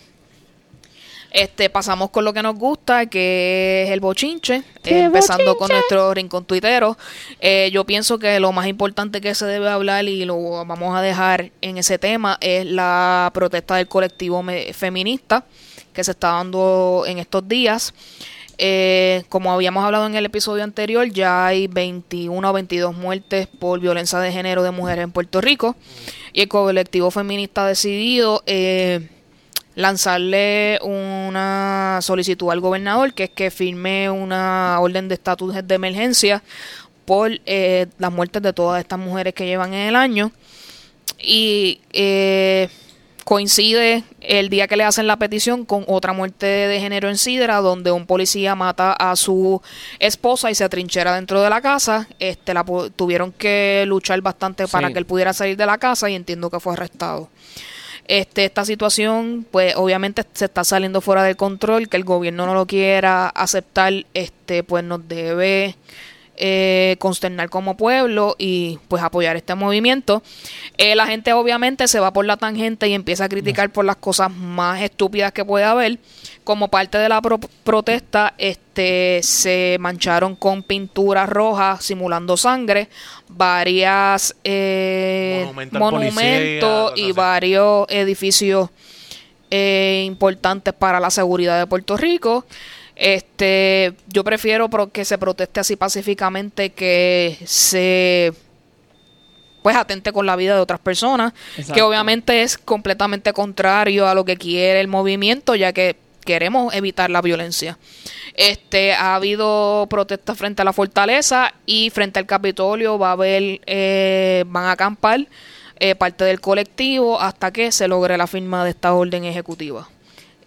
[1.31, 6.13] Este, pasamos con lo que nos gusta, que es el bochinche, ¡Qué empezando con nuestro
[6.13, 6.99] rincón tuitero.
[7.41, 11.03] Eh, yo pienso que lo más importante que se debe hablar y lo vamos a
[11.03, 15.45] dejar en ese tema es la protesta del colectivo feminista
[15.93, 17.95] que se está dando en estos días.
[18.63, 23.81] Eh, como habíamos hablado en el episodio anterior, ya hay 21 o 22 muertes por
[23.81, 25.77] violencia de género de mujeres en Puerto Rico.
[26.33, 29.09] Y el colectivo feminista ha decidido eh,
[29.75, 36.43] lanzarle una solicitud al gobernador, que es que firme una orden de estatus de emergencia
[37.05, 40.33] por eh, las muertes de todas estas mujeres que llevan en el año.
[41.23, 42.69] Y eh,
[43.25, 47.61] coincide el día que le hacen la petición con otra muerte de género en Sidra,
[47.61, 49.63] donde un policía mata a su
[49.99, 52.09] esposa y se atrinchera dentro de la casa.
[52.19, 52.65] Este, la
[52.97, 56.61] tuvieron que luchar bastante para que él pudiera salir de la casa y entiendo que
[56.61, 57.29] fue arrestado.
[58.11, 62.55] Este, esta situación, pues obviamente se está saliendo fuera del control, que el gobierno no
[62.55, 65.77] lo quiera aceptar, este, pues nos debe
[66.43, 70.23] eh, consternar como pueblo y pues apoyar este movimiento.
[70.79, 73.97] Eh, la gente obviamente se va por la tangente y empieza a criticar por las
[73.97, 75.99] cosas más estúpidas que puede haber.
[76.43, 82.89] Como parte de la pro- protesta, este se mancharon con pintura roja simulando sangre,
[83.29, 88.71] varias eh, policía, monumentos y varios edificios
[89.51, 92.47] eh, importantes para la seguridad de Puerto Rico.
[93.03, 98.35] Este, yo prefiero que se proteste así pacíficamente que se
[99.63, 101.33] pues atente con la vida de otras personas,
[101.73, 105.97] que obviamente es completamente contrario a lo que quiere el movimiento, ya que
[106.27, 107.79] queremos evitar la violencia.
[108.35, 113.63] Este ha habido protestas frente a la fortaleza y frente al Capitolio va a haber
[113.65, 115.27] eh, van a acampar
[115.79, 119.89] eh, parte del colectivo hasta que se logre la firma de esta orden ejecutiva.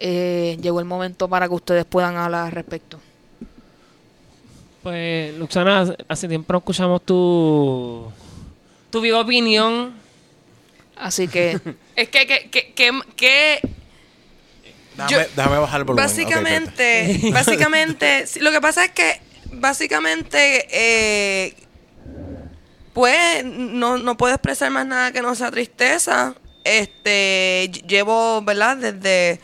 [0.06, 3.00] Eh, llegó el momento para que ustedes puedan hablar al respecto.
[4.82, 8.12] Pues, Luxana, hace tiempo no escuchamos tu,
[8.90, 9.94] tu viva opinión.
[10.98, 11.58] Así que
[11.96, 13.60] Es que, que, que, que, que
[14.98, 16.06] Déjame, Yo- déjame bajar el volumen.
[16.06, 19.22] Básicamente, básicamente, sí, lo que pasa es que
[19.54, 21.56] básicamente, eh,
[22.94, 26.36] pues, no, no puedo expresar más nada que no sea tristeza.
[26.66, 28.78] Este, ll- llevo, ¿verdad?
[28.78, 29.40] Desde,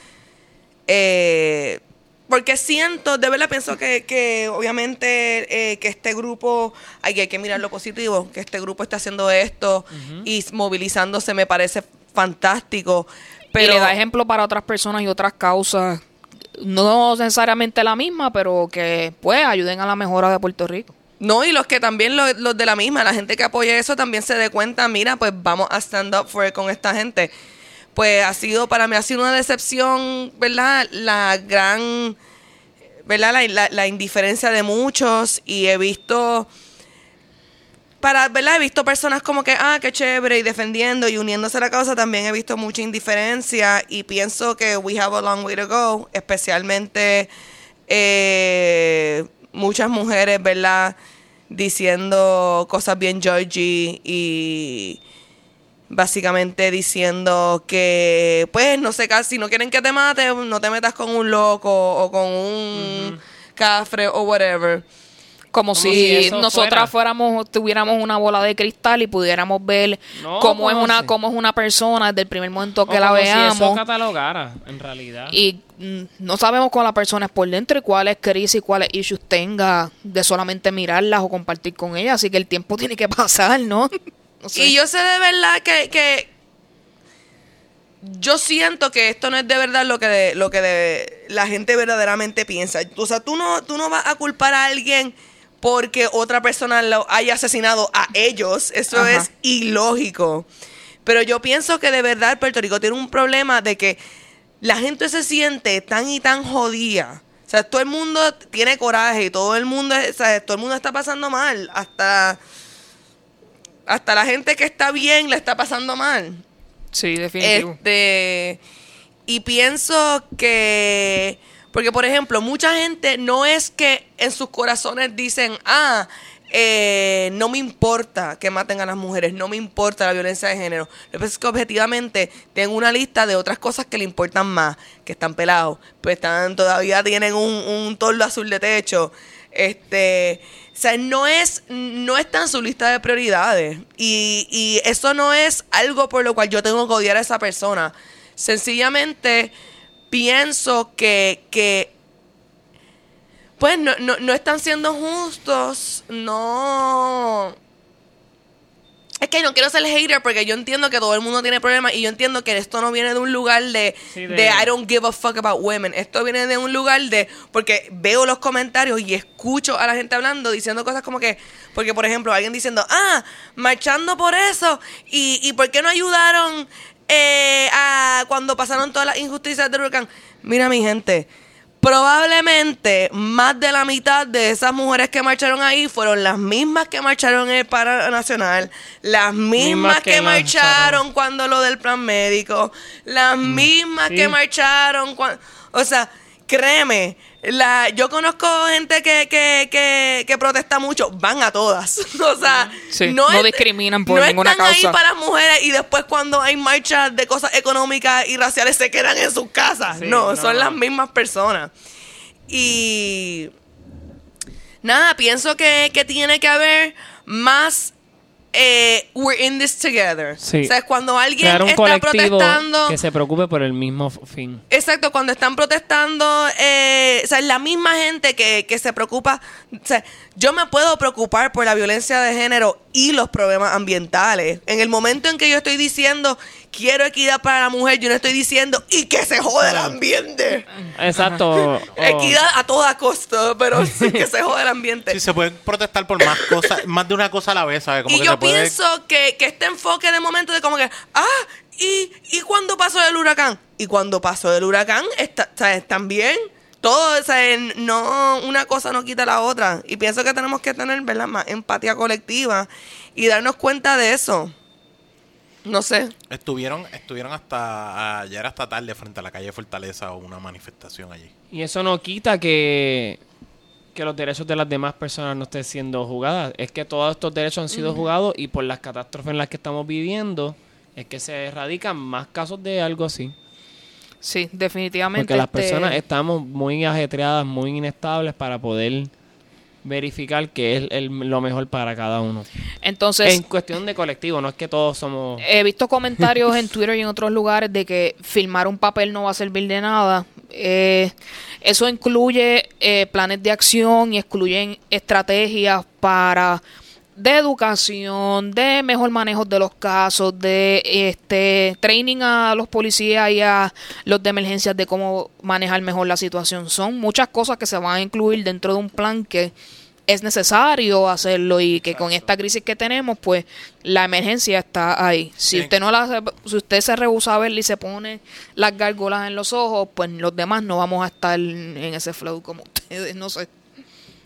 [0.89, 1.79] eh,
[2.27, 7.27] porque siento, de verdad pienso que, que obviamente eh, que este grupo, hay que, hay
[7.27, 9.85] que mirar lo positivo, que este grupo está haciendo esto
[10.25, 11.83] y movilizándose me parece
[12.13, 13.07] fantástico.
[13.51, 16.01] Pero y le da ejemplo para otras personas y otras causas,
[16.61, 20.93] no necesariamente la misma, pero que pues ayuden a la mejora de Puerto Rico.
[21.19, 23.95] No, y los que también, lo- los, de la misma, la gente que apoya eso
[23.95, 27.31] también se dé cuenta, mira, pues vamos a stand up for it con esta gente.
[27.99, 30.87] Pues ha sido, para mí ha sido una decepción, ¿verdad?
[30.89, 32.15] La gran,
[33.03, 33.33] ¿verdad?
[33.71, 36.47] La, indiferencia de muchos y he visto,
[37.99, 38.55] para, ¿verdad?
[38.55, 41.93] He visto personas como que, ah, qué chévere, y defendiendo y uniéndose a la causa,
[41.93, 46.09] también he visto mucha indiferencia y pienso que we have a long way to go,
[46.13, 47.27] especialmente
[47.89, 50.95] eh, muchas mujeres, ¿verdad?
[51.49, 55.01] Diciendo cosas bien Georgie y
[55.89, 60.69] básicamente diciendo que, pues, no sé, casi, si no quieren que te mate, no te
[60.69, 61.69] metas con un loco
[62.03, 63.19] o con un
[63.55, 64.83] cafre o whatever.
[65.51, 66.87] Como, Como si nosotras fuera.
[66.87, 71.27] fuéramos, tuviéramos una bola de cristal y pudiéramos ver No, cómo es una, si- cómo
[71.27, 73.75] es una persona desde el primer momento que O la como si eso veamos.
[73.75, 75.27] catalogara, en realidad.
[75.31, 78.89] y mm, no sabemos cómo la persona es por dentro y cuáles crisis y cuáles
[78.91, 82.13] issues tenga de solamente mirarlas o compartir con ellas.
[82.15, 83.89] Así que el tiempo tiene que pasar, ¿no?
[84.41, 84.65] No sé.
[84.65, 86.29] Y yo sé de verdad que, que
[88.01, 91.47] yo siento que esto no es de verdad lo que de- lo que de- la
[91.47, 92.79] gente verdaderamente piensa.
[92.95, 95.13] O sea, tú no, tú no vas a culpar a alguien
[95.59, 98.71] porque otra persona lo haya asesinado a ellos.
[98.73, 99.11] Eso Ajá.
[99.17, 100.45] es ilógico.
[101.03, 103.97] Pero yo pienso que de verdad Puerto Rico tiene un problema de que
[104.61, 107.21] la gente se siente tan y tan jodida.
[107.45, 110.61] O sea, todo el mundo tiene coraje y todo el mundo, o sea, todo el
[110.61, 111.69] mundo está pasando mal.
[111.73, 112.37] Hasta,
[113.85, 116.35] hasta la gente que está bien la está pasando mal.
[116.91, 117.71] Sí, definitivo.
[117.71, 118.59] Este,
[119.25, 121.39] y pienso que,
[121.71, 126.07] porque por ejemplo, mucha gente no es que en sus corazones dicen, ah,
[126.51, 130.57] eh, no me importa que maten a las mujeres, no me importa la violencia de
[130.57, 130.89] género.
[131.05, 134.47] Lo que pasa es que objetivamente tengo una lista de otras cosas que le importan
[134.47, 139.11] más, que están pelados, pues están, todavía tienen un, un tordo azul de techo.
[139.51, 140.41] Este,
[140.79, 143.79] o sea, no es, no está en su lista de prioridades.
[143.97, 147.37] Y, y eso no es algo por lo cual yo tengo que odiar a esa
[147.37, 147.91] persona.
[148.33, 149.51] Sencillamente
[150.09, 151.91] pienso que, que
[153.57, 157.53] pues no, no, no están siendo justos, no...
[159.19, 161.93] Es que no quiero ser hater porque yo entiendo que todo el mundo tiene problemas
[161.93, 164.65] y yo entiendo que esto no viene de un lugar de, Sí, de, de- I
[164.65, 165.93] don't give a fuck about women.
[165.93, 170.15] Esto viene de un lugar de, porque veo los comentarios y escucho a la gente
[170.15, 171.37] hablando, diciendo cosas como que,
[171.75, 173.23] porque por ejemplo, alguien diciendo, ah,
[173.55, 176.67] marchando por eso y, y ¿por qué no ayudaron
[177.09, 180.07] eh, a cuando pasaron todas las injusticias del huracán?
[180.43, 181.27] Mira mi gente,
[181.81, 187.01] Probablemente más de la mitad de esas mujeres que marcharon ahí fueron las mismas que
[187.01, 188.69] marcharon en el paro nacional,
[189.01, 191.13] las mismas, Mismas que, que marcharon marcharon.
[191.13, 192.71] cuando lo del plan médico,
[193.05, 194.15] las mismas sí.
[194.15, 195.39] que marcharon cuando...
[195.71, 196.09] O sea,
[196.49, 201.99] créeme, la, yo conozco gente que, que, que, que protesta mucho, van a todas.
[202.19, 205.71] o sea, Sí, no es- discriminan por no ninguna están ahí para las mujeres y
[205.71, 209.99] después cuando hay marchas de cosas económicas y raciales se quedan en sus casas.
[209.99, 210.35] Sí, no, no.
[210.35, 211.71] son las mismas personas.
[212.47, 213.51] Y
[214.81, 216.95] nada, pienso que, que tiene que haber
[217.25, 217.93] más
[218.61, 220.37] eh, we're in this together.
[220.37, 220.63] Sí.
[220.63, 224.09] O sea, cuando alguien Crear un está colectivo protestando, que se preocupe por el mismo
[224.09, 224.61] fin.
[224.69, 224.89] Exacto.
[224.89, 226.25] exacto, cuando están protestando,
[226.59, 229.41] eh, o sea, la misma gente que, que se preocupa,
[229.71, 230.03] o sea,
[230.35, 234.59] yo me puedo preocupar por la violencia de género y los problemas ambientales.
[234.65, 236.37] En el momento en que yo estoy diciendo
[236.71, 240.65] quiero equidad para la mujer, yo no estoy diciendo y que se jode el ambiente.
[240.99, 241.81] Exacto.
[241.97, 245.11] Equidad a toda costa, pero sí que se jode el ambiente.
[245.13, 248.03] Sí, se puede protestar por más cosas, más de una cosa a la vez, ¿sabes?
[248.03, 250.77] Como y que yo se puede- pienso que, que este enfoque de momento de como
[250.77, 251.25] que, ah,
[251.77, 253.59] ¿y, y cuándo pasó el huracán?
[253.77, 255.87] Y cuando pasó el huracán, está, ¿sabes?
[255.87, 256.37] también
[256.81, 259.81] todo, o sea, no, una cosa no quita la otra.
[259.85, 261.27] Y pienso que tenemos que tener, ¿verdad?
[261.27, 262.69] Más empatía colectiva
[263.15, 264.53] y darnos cuenta de eso.
[265.69, 266.09] No sé.
[266.29, 271.29] Estuvieron, estuvieron hasta ayer hasta tarde frente a la calle Fortaleza o una manifestación allí.
[271.51, 273.19] Y eso no quita que,
[273.93, 276.53] que los derechos de las demás personas no estén siendo jugadas.
[276.57, 279.57] Es que todos estos derechos han sido jugados y por las catástrofes en las que
[279.57, 280.55] estamos viviendo
[280.95, 283.31] es que se erradican más casos de algo así.
[284.19, 285.25] Sí, definitivamente.
[285.25, 289.07] Porque las este, personas estamos muy ajetreadas, muy inestables para poder
[289.83, 292.43] verificar qué es el- lo mejor para cada uno.
[292.81, 295.41] Entonces, en cuestión de colectivo, no es que todos somos...
[295.47, 299.23] he visto comentarios en Twitter y en otros lugares de que firmar un papel no
[299.23, 300.25] va a servir de nada.
[300.51, 301.11] Eh,
[301.61, 306.61] eso incluye eh, planes de acción y excluyen estrategias para
[307.21, 313.41] de educación, de mejor manejo de los casos, de este training a los policías y
[313.41, 313.73] a
[314.05, 316.69] los de emergencias de cómo manejar mejor la situación.
[316.69, 319.51] Son muchas cosas que se van a incluir dentro de un plan que
[320.07, 323.45] es necesario hacerlo y que con esta crisis que tenemos, pues
[323.83, 325.31] la emergencia está ahí.
[325.37, 325.65] Si Bien.
[325.65, 328.19] usted no la, si usted se rehúsa a verla y se pone
[328.55, 332.41] las gárgolas en los ojos, pues los demás no vamos a estar en ese flow
[332.41, 333.47] como ustedes, no sé.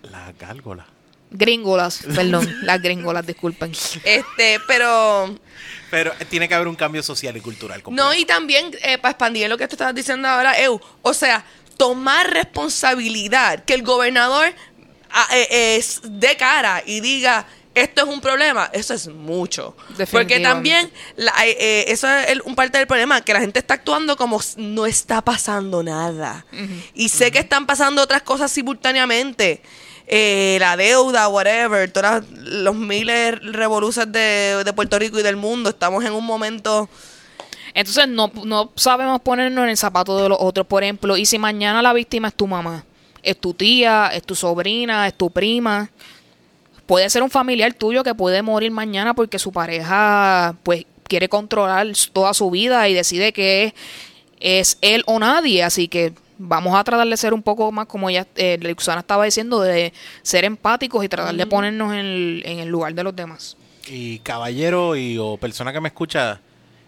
[0.04, 0.86] La gárgola.
[1.34, 3.72] Gringolas, perdón, las gringolas, disculpen.
[4.04, 5.36] Este, pero
[5.92, 7.82] Pero tiene que haber un cambio social y cultural.
[7.84, 8.08] completo.
[8.08, 11.44] No, y también, eh, para expandir lo que tú estabas diciendo ahora, Eu, o sea,
[11.78, 14.54] tomar responsabilidad, que el gobernador
[15.12, 19.76] ah, eh, es de cara y diga, esto es un problema, eso es mucho.
[20.12, 23.58] Porque también, la- eh, eh, eso es el- un parte del problema, que la gente
[23.60, 26.46] está actuando como no está pasando nada.
[26.94, 29.62] Y sé que están pasando otras cosas simultáneamente.
[30.08, 35.70] Eh, la deuda, whatever, todos los miles revoluciones de, de Puerto Rico y del mundo.
[35.70, 36.90] Estamos en un momento
[37.74, 41.40] Entonces no, no sabemos ponernos en el zapato de los otros, por ejemplo, y si
[41.40, 42.86] mañana la víctima es tu mamá,
[43.24, 45.90] es tu tía, es tu sobrina, es tu prima,
[46.86, 51.88] puede ser un familiar tuyo que puede morir mañana porque su pareja pues quiere controlar
[52.12, 53.74] toda su vida y decide que es,
[54.40, 58.10] es él o nadie, así que vamos a tratar de ser un poco más como
[58.10, 62.60] ya eh, Luxana estaba diciendo, de ser empáticos y tratar de ponernos en el, en
[62.60, 63.58] el lugar de los demás.
[63.88, 66.40] Y caballero y o persona que me escucha,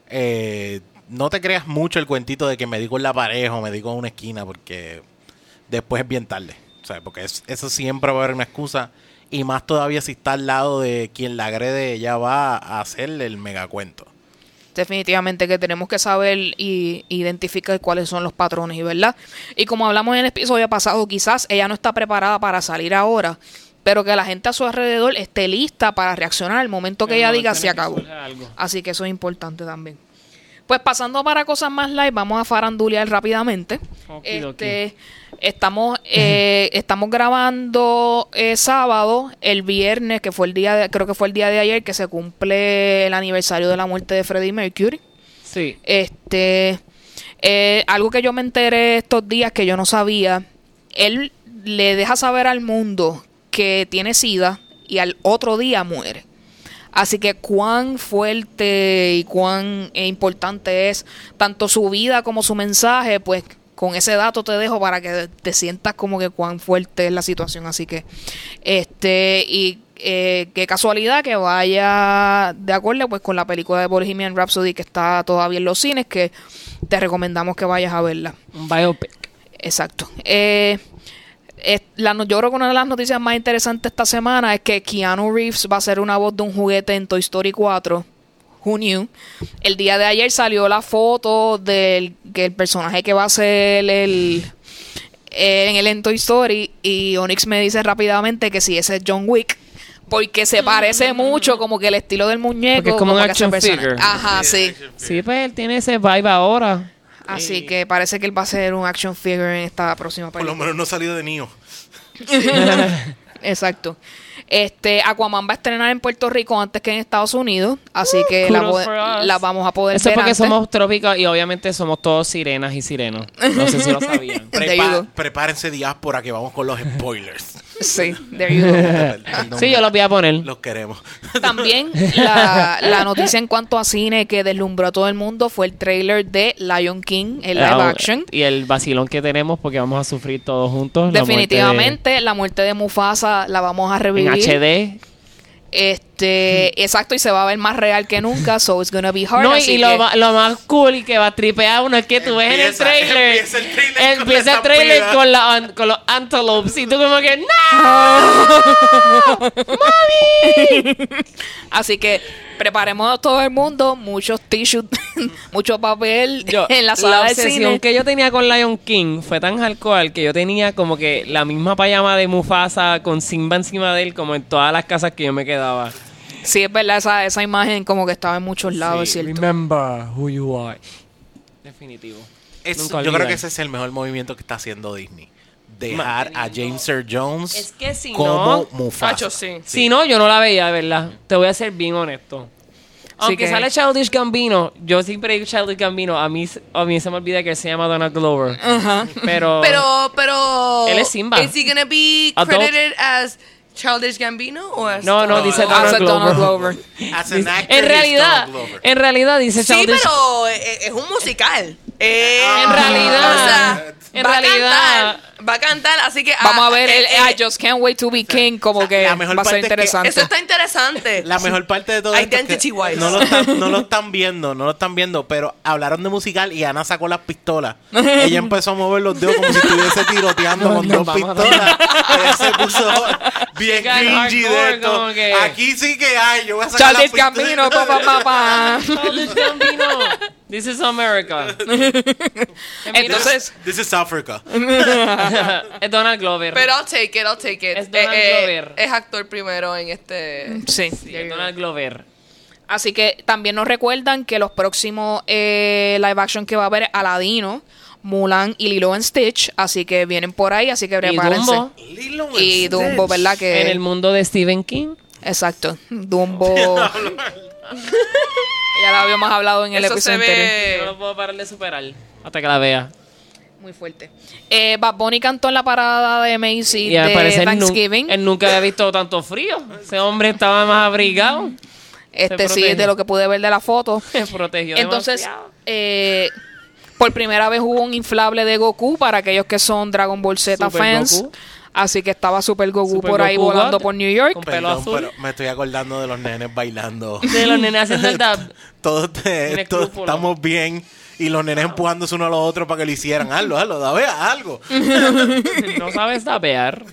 [0.09, 3.61] eh, no te creas mucho el cuentito de que me digo en la pareja o
[3.61, 5.01] me digo en una esquina porque
[5.69, 6.55] después es bien tarde.
[6.81, 8.91] O sea, porque es- eso siempre va a haber una excusa.
[9.31, 13.25] Y más todavía si está al lado de quien la agrede, ella va a hacerle
[13.25, 14.05] el megacuento.
[14.75, 19.15] Definitivamente que tenemos que saber y identificar cuáles son los patrones, y verdad.
[19.55, 23.39] Y como hablamos en el episodio pasado, quizás ella no está preparada para salir ahora,
[23.83, 27.31] pero que la gente a su alrededor esté lista para reaccionar al momento que ella
[27.31, 28.01] diga se acabó.
[28.57, 29.97] Así que eso es importante también.
[30.67, 33.79] Pues pasando para cosas más live, vamos a farandulear rápidamente.
[34.07, 34.65] Okidoki.
[34.65, 34.95] Este,
[35.41, 41.13] estamos eh, estamos grabando eh, sábado, el viernes, que fue el día, de- creo que
[41.13, 44.53] fue el día de ayer, que se cumple el aniversario de la muerte de Freddie
[44.53, 44.99] Mercury.
[45.43, 45.77] Sí.
[45.83, 46.79] Este,
[47.41, 50.43] eh, algo que yo me enteré estos días que yo no sabía,
[50.93, 51.31] él
[51.63, 56.25] le deja saber al mundo que tiene sida y al otro día muere.
[56.91, 61.05] Así que cuán fuerte y cuán eh, importante es
[61.37, 63.43] tanto su vida como su mensaje, pues
[63.75, 67.21] con ese dato te dejo para que te sientas como que cuán fuerte es la
[67.21, 67.65] situación.
[67.67, 68.05] Así que,
[68.61, 74.35] este, y eh, qué casualidad que vaya de acuerdo pues con la película de Bohemian
[74.35, 76.31] Rhapsody que está todavía en los cines, que
[76.89, 78.33] te recomendamos que vayas a verla.
[78.53, 79.11] Un biopic.
[79.59, 80.09] Exacto.
[80.23, 80.77] Eh,
[81.57, 84.83] es- la yo creo que una de las noticias más interesantes esta semana es que
[84.83, 88.05] Keanu Reeves va a ser una voz de un juguete en Toy Story 4.
[88.65, 89.07] Who knew?
[89.61, 93.89] El día de ayer salió la foto del que el personaje que va a ser
[93.89, 94.43] el
[95.31, 99.03] eh, en el en Toy Story y Onyx me dice rápidamente que si ese es
[99.05, 99.57] John Wick
[100.09, 103.51] porque se parece mucho como que el estilo del muñeco Porque es como un action
[103.51, 103.95] figure.
[103.99, 104.73] Ajá, sí.
[104.97, 106.91] Sí, pues él tiene ese vibe ahora.
[107.27, 110.41] Así que parece que él va a ser un action figure en esta próxima Por
[110.41, 110.53] película.
[110.53, 111.49] lo menos no ha salido de Nio.
[113.41, 113.97] Exacto.
[114.47, 118.47] Este, Aquaman va a estrenar en Puerto Rico antes que en Estados Unidos, así que
[118.51, 120.37] la, vamos a poder Eso es ver porque antes.
[120.37, 123.25] somos trópicos y obviamente somos todos sirenas y sirenos.
[123.55, 124.47] No sé si lo sabían.
[124.51, 127.57] Prepa- prepárense diáspora que vamos con los spoilers.
[127.81, 129.57] Sí, there you go.
[129.59, 130.33] Sí, yo los voy a poner.
[130.35, 130.97] Los queremos.
[131.41, 135.65] También la, la noticia en cuanto a cine que deslumbró a todo el mundo fue
[135.67, 138.23] el trailer de Lion King, el live Ah, action.
[138.31, 141.11] Y el vacilón que tenemos porque vamos a sufrir todos juntos.
[141.13, 144.31] la muerte de- Definitivamente la muerte de Mufasa la vamos a en revivir.
[144.31, 144.99] HD.
[145.77, 149.27] Este, exacto, y se va a ver más real que nunca, so it's gonna be
[149.29, 149.43] hard.
[149.43, 151.83] No, y, así y lo, que- ma- lo más cool y que va a tripear
[151.83, 153.39] uno es que tú ves en el trailer.
[153.39, 155.13] empieza el trailer con empieza la el trailer estampida.
[155.19, 157.45] con, la, an- con los antelopes y tú como que ¡No!
[161.71, 162.21] Así que
[162.55, 164.85] preparemos a todo el mundo, muchos tissues,
[165.51, 167.79] mucho papel Yo, en la la sala de obsesión cine.
[167.79, 171.45] que yo tenía con Lion King fue tan hardcore que yo tenía como que la
[171.45, 175.23] misma payama de Mufasa con Simba encima de él como en todas las casas que
[175.25, 175.91] yo me quedaba.
[176.43, 179.41] Sí, es verdad, esa, esa imagen como que estaba en muchos lados, es Sí, cierto.
[179.41, 180.79] Remember who you are.
[181.63, 182.19] Definitivo.
[182.63, 185.29] Es- yo creo que ese es el mejor movimiento que está haciendo Disney.
[185.79, 189.29] Dejar a James Earl Jones Es que si como no- Mufasa.
[189.29, 189.57] Sí.
[189.65, 191.09] Si no, yo no la veía, de verdad.
[191.27, 192.47] Te voy a ser bien honesto.
[193.17, 197.09] Aunque que- sale Childish Gambino, yo siempre digo Childish Gambino, a mí, a mí se
[197.09, 198.59] me olvida que él se llama Donald Glover.
[198.61, 199.07] Ajá.
[199.23, 200.87] Pero, Pero, pero.
[200.87, 201.41] Él es Simba.
[201.41, 202.57] ¿Is he gonna be Adult.
[202.57, 203.37] credited as
[203.73, 205.99] Childish Gambino o as No, no, Donald dice Glover?
[206.03, 206.73] Donald Glover.
[206.75, 207.13] Glover.
[207.13, 208.79] As an actor, en realidad, Donald Glover.
[208.83, 211.77] en realidad dice Sí, Childish pero eh, es un musical.
[211.99, 216.33] Eh, En realidad, o sea, en va realidad- a cantar, va a cantar, así que
[216.33, 218.79] ah, Vamos a ver eh, el eh, I Just Can't Wait to Be King, como
[218.81, 220.09] sea, que la mejor va a ser parte es que interesante.
[220.09, 221.23] Eso está interesante.
[221.25, 222.95] La mejor parte de todo esto es que Identity wise.
[222.97, 226.51] no lo, están, no lo están viendo, no lo están viendo, pero hablaron de musical
[226.53, 227.75] y Ana sacó las pistolas.
[227.93, 231.77] Ella empezó a mover los dedos como si estuviese tiroteando con no, dos pistolas.
[232.19, 232.93] Ella se puso
[233.57, 235.13] bien cringy de esto.
[235.13, 237.35] que- Aquí sí que hay, yo voy a sacar Childish las pistolas.
[237.35, 238.79] Gambino, papá, papá.
[238.85, 239.85] Childish Gambino.
[240.55, 241.53] This is America.
[242.93, 244.41] Entonces, This is Africa.
[245.81, 246.53] es Donald Glover.
[246.53, 247.77] Pero I'll take it, I'll take it.
[247.77, 248.73] Es Donald Eh, eh, Glover.
[248.77, 250.61] es actor primero en este.
[250.67, 250.91] sí.
[250.91, 252.05] Sí, es Donald Glover.
[252.69, 256.89] Así que también nos recuerdan que los próximos eh, live action que va a haber
[256.93, 257.61] Aladino,
[258.01, 259.51] Mulan y Lilo and Stitch.
[259.57, 261.51] Así que vienen por ahí, así que Y prepárense.
[261.53, 261.73] Dumbo.
[261.77, 263.09] Lilo and Y Dumbo.
[263.09, 263.37] ¿verdad?
[263.37, 264.95] Que, En el mundo de Stephen King.
[265.21, 265.77] Exacto.
[265.89, 266.55] Dumbo.
[268.81, 270.47] Ya lo habíamos hablado en el Eso se episodio anterior.
[270.47, 270.77] ve.
[270.79, 271.83] No lo puedo parar de superar
[272.23, 272.89] hasta que la vea.
[273.61, 274.11] Muy fuerte.
[274.49, 278.09] Eh, Bad Bunny cantó en la parada de Macy Y al de Thanksgiving.
[278.11, 279.57] él nunca había visto tanto frío.
[279.81, 281.49] Ese hombre estaba más abrigado.
[282.11, 282.75] este se sí, protege.
[282.75, 284.01] de lo que pude ver de la foto.
[284.11, 285.27] Se protegió Entonces,
[285.65, 286.29] eh,
[286.99, 290.63] por primera vez hubo un inflable de Goku para aquellos que son Dragon Ball Z
[290.63, 291.21] Super fans.
[291.23, 291.31] Goku.
[291.77, 293.83] Así que estaba Super Goku Super por ahí volando God.
[293.83, 294.33] por New York.
[294.33, 294.93] Con pelo Perdón, azul.
[294.95, 297.19] pero me estoy acordando de los nenes bailando.
[297.19, 298.39] De los nenes haciendo el dab.
[298.81, 300.83] todos, te- todos estamos bien
[301.19, 303.31] y los nenes empujándose uno a los otros para que lo hicieran.
[303.33, 304.61] Hazlo, hazlo, da vea, algo.
[305.79, 306.83] No sabes dapear.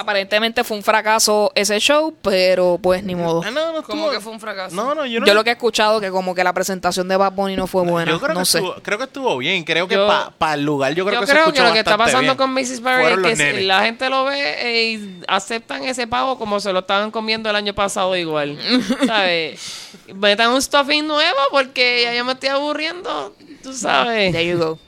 [0.00, 3.42] Aparentemente fue un fracaso ese show, pero pues ni modo.
[3.44, 4.74] Ah, no, no Como estuvo- que fue un fracaso.
[4.76, 5.26] No, no, yo no.
[5.26, 7.82] Yo lo que he escuchado que como que la presentación de Bad Bunny no fue
[7.82, 8.10] buena.
[8.12, 8.58] yo creo, no que sé.
[8.58, 9.64] estuvo, creo que estuvo bien.
[9.64, 10.06] Creo que Yo-
[10.38, 12.20] para el lugar yo creo Yo que se creo que escuchó lo que está pasando
[12.22, 12.36] bien.
[12.36, 16.38] con Macy's Barry Fueron es que la gente lo ve eh, y aceptan ese pavo
[16.38, 18.56] como se lo estaban comiendo el año pasado igual.
[19.04, 19.88] ¿Sabes?
[20.14, 23.34] Metan un stuffing nuevo porque ya yo me estoy aburriendo.
[23.64, 24.30] Tú sabes.
[24.32, 24.78] There you go.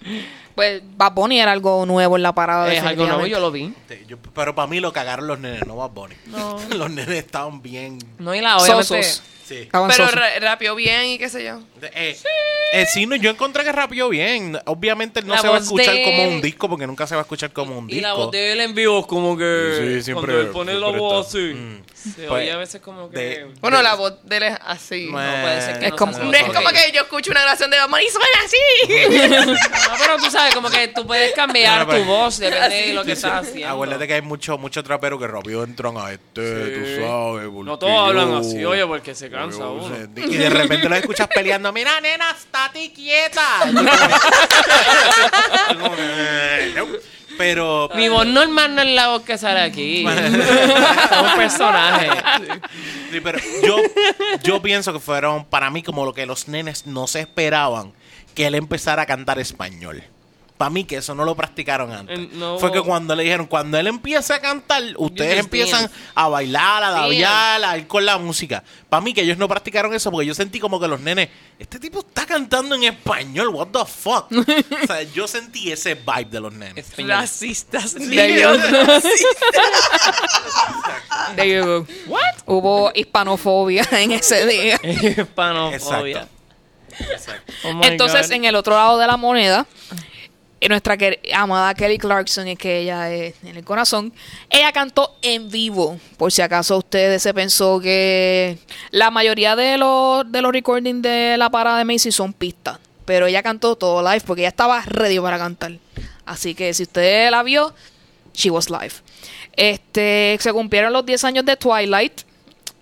[0.61, 2.71] Pues Bad Bunny era algo nuevo en la parada.
[2.71, 3.73] Es algo nuevo, yo lo vi.
[3.89, 6.15] Sí, yo- pero para mí lo cagaron los nenes, no Bad Bunny.
[6.77, 7.99] los nenes estaban bien.
[8.19, 8.85] No, y la obviamente.
[9.03, 9.23] Sosos.
[9.51, 9.69] Sí.
[9.73, 11.61] Pero ra- rapeó bien y qué sé yo.
[11.83, 12.17] Eh,
[12.73, 14.57] eh, sí, no, yo encontré que rapió bien.
[14.67, 17.05] Obviamente no La se va a voz escuchar de como él- un disco porque nunca
[17.09, 17.99] se va a escuchar como un disco.
[17.99, 19.97] Y la voz de él en vivo es como que.
[19.97, 21.39] Sí, siempre- cuando él pone la siempre voz está.
[21.39, 21.55] así.
[21.55, 21.83] Mm.
[22.01, 23.17] Se Pues, oye a veces como que.
[23.19, 25.07] de- Bueno, la voz de él es así.
[25.07, 27.71] No puede ser que Es no como- No es como que yo escucho una grabación
[27.71, 28.57] de Bad Bunny y suena así.
[29.91, 32.77] No, pero tú sabes, como que tú puedes cambiar No, no, pero- tu voz, depende
[32.87, 33.69] de lo que estás haciendo.
[33.75, 37.49] Acuérdate que hay mucho, mucho trapero que rápido entran a este, tú sabes.
[37.53, 39.97] porque No todos hablan yo- así, oye, porque se cansa uno.
[40.17, 41.73] Y de repente los escuchas peleando.
[41.73, 43.43] Mira, nena, estate quieta.
[45.69, 46.87] Como que, eh, no.
[47.39, 50.05] Pero Mi voz normal no es la voz que sale aquí.
[50.07, 52.11] es un personaje.
[53.11, 53.79] Sí, pero yo,
[54.43, 57.95] yo pienso que fueron para mí como lo que los nenes no se esperaban
[58.35, 60.05] que él empezara a cantar español.
[60.61, 62.19] Para mí que eso no lo practicaron antes.
[62.19, 62.59] Eh, no.
[62.59, 65.97] Fue que cuando le dijeron, cuando él empieza a cantar, ustedes empiezan dance.
[66.15, 68.63] a bailar, a daviar, a ir con la música.
[68.91, 71.79] Para mí que ellos no practicaron eso porque yo sentí como que los nenes, este
[71.79, 74.31] tipo está cantando en español, what the fuck.
[74.33, 76.77] o sea, yo sentí ese vibe de los nenes.
[76.77, 77.09] Español.
[77.09, 77.95] Racistas.
[77.95, 78.59] There you go.
[81.37, 81.87] There you go.
[82.45, 84.79] Hubo hispanofobia en ese día.
[84.83, 86.29] Hispanofobia.
[86.99, 87.53] Exacto.
[87.65, 88.35] Oh Entonces, God.
[88.35, 90.10] en el otro lado de la moneda, eh,
[90.69, 94.13] nuestra quer- amada Kelly Clarkson, es que ella es en el corazón,
[94.51, 95.99] ella cantó en vivo.
[96.19, 98.59] Por si acaso ustedes se pensó que
[98.91, 102.79] la mayoría de los, de los recordings de la parada de Macy son pistas.
[103.07, 105.73] Pero ella cantó todo live porque ella estaba ready para cantar.
[106.27, 107.75] Así que si usted la vio,
[108.35, 108.93] she was live.
[109.57, 112.21] Este, se cumplieron los 10 años de Twilight.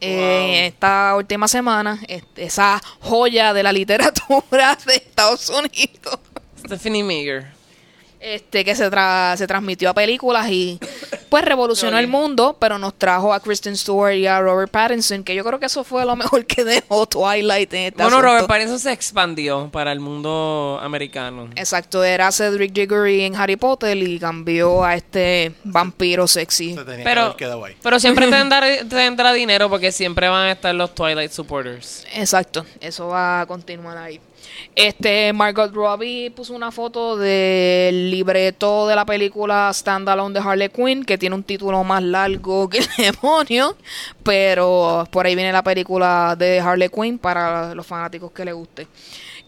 [0.01, 6.19] eh, esta última semana, este, esa joya de la literatura de Estados Unidos,
[6.65, 7.58] Stephanie Meyer.
[8.21, 10.79] Este, que se, tra- se transmitió a películas y
[11.29, 15.35] pues revolucionó el mundo, pero nos trajo a Kristen Stewart y a Robert Pattinson, que
[15.35, 18.23] yo creo que eso fue lo mejor que dejó Twilight en este Bueno, asunto.
[18.33, 21.49] Robert Pattinson se expandió para el mundo americano.
[21.57, 26.75] Exacto, era Cedric Diggory en Harry Potter y cambió a este vampiro sexy.
[26.75, 27.77] Se tenía que Pero, haber quedado ahí.
[27.83, 32.05] pero siempre tendrá, tendrá dinero porque siempre van a estar los Twilight supporters.
[32.15, 34.21] Exacto, eso va a continuar ahí.
[34.75, 41.05] Este Margot Robbie puso una foto del libreto de la película Standalone de Harley Quinn,
[41.05, 43.77] que tiene un título más largo que el demonio,
[44.23, 48.87] pero por ahí viene la película de Harley Quinn para los fanáticos que le guste.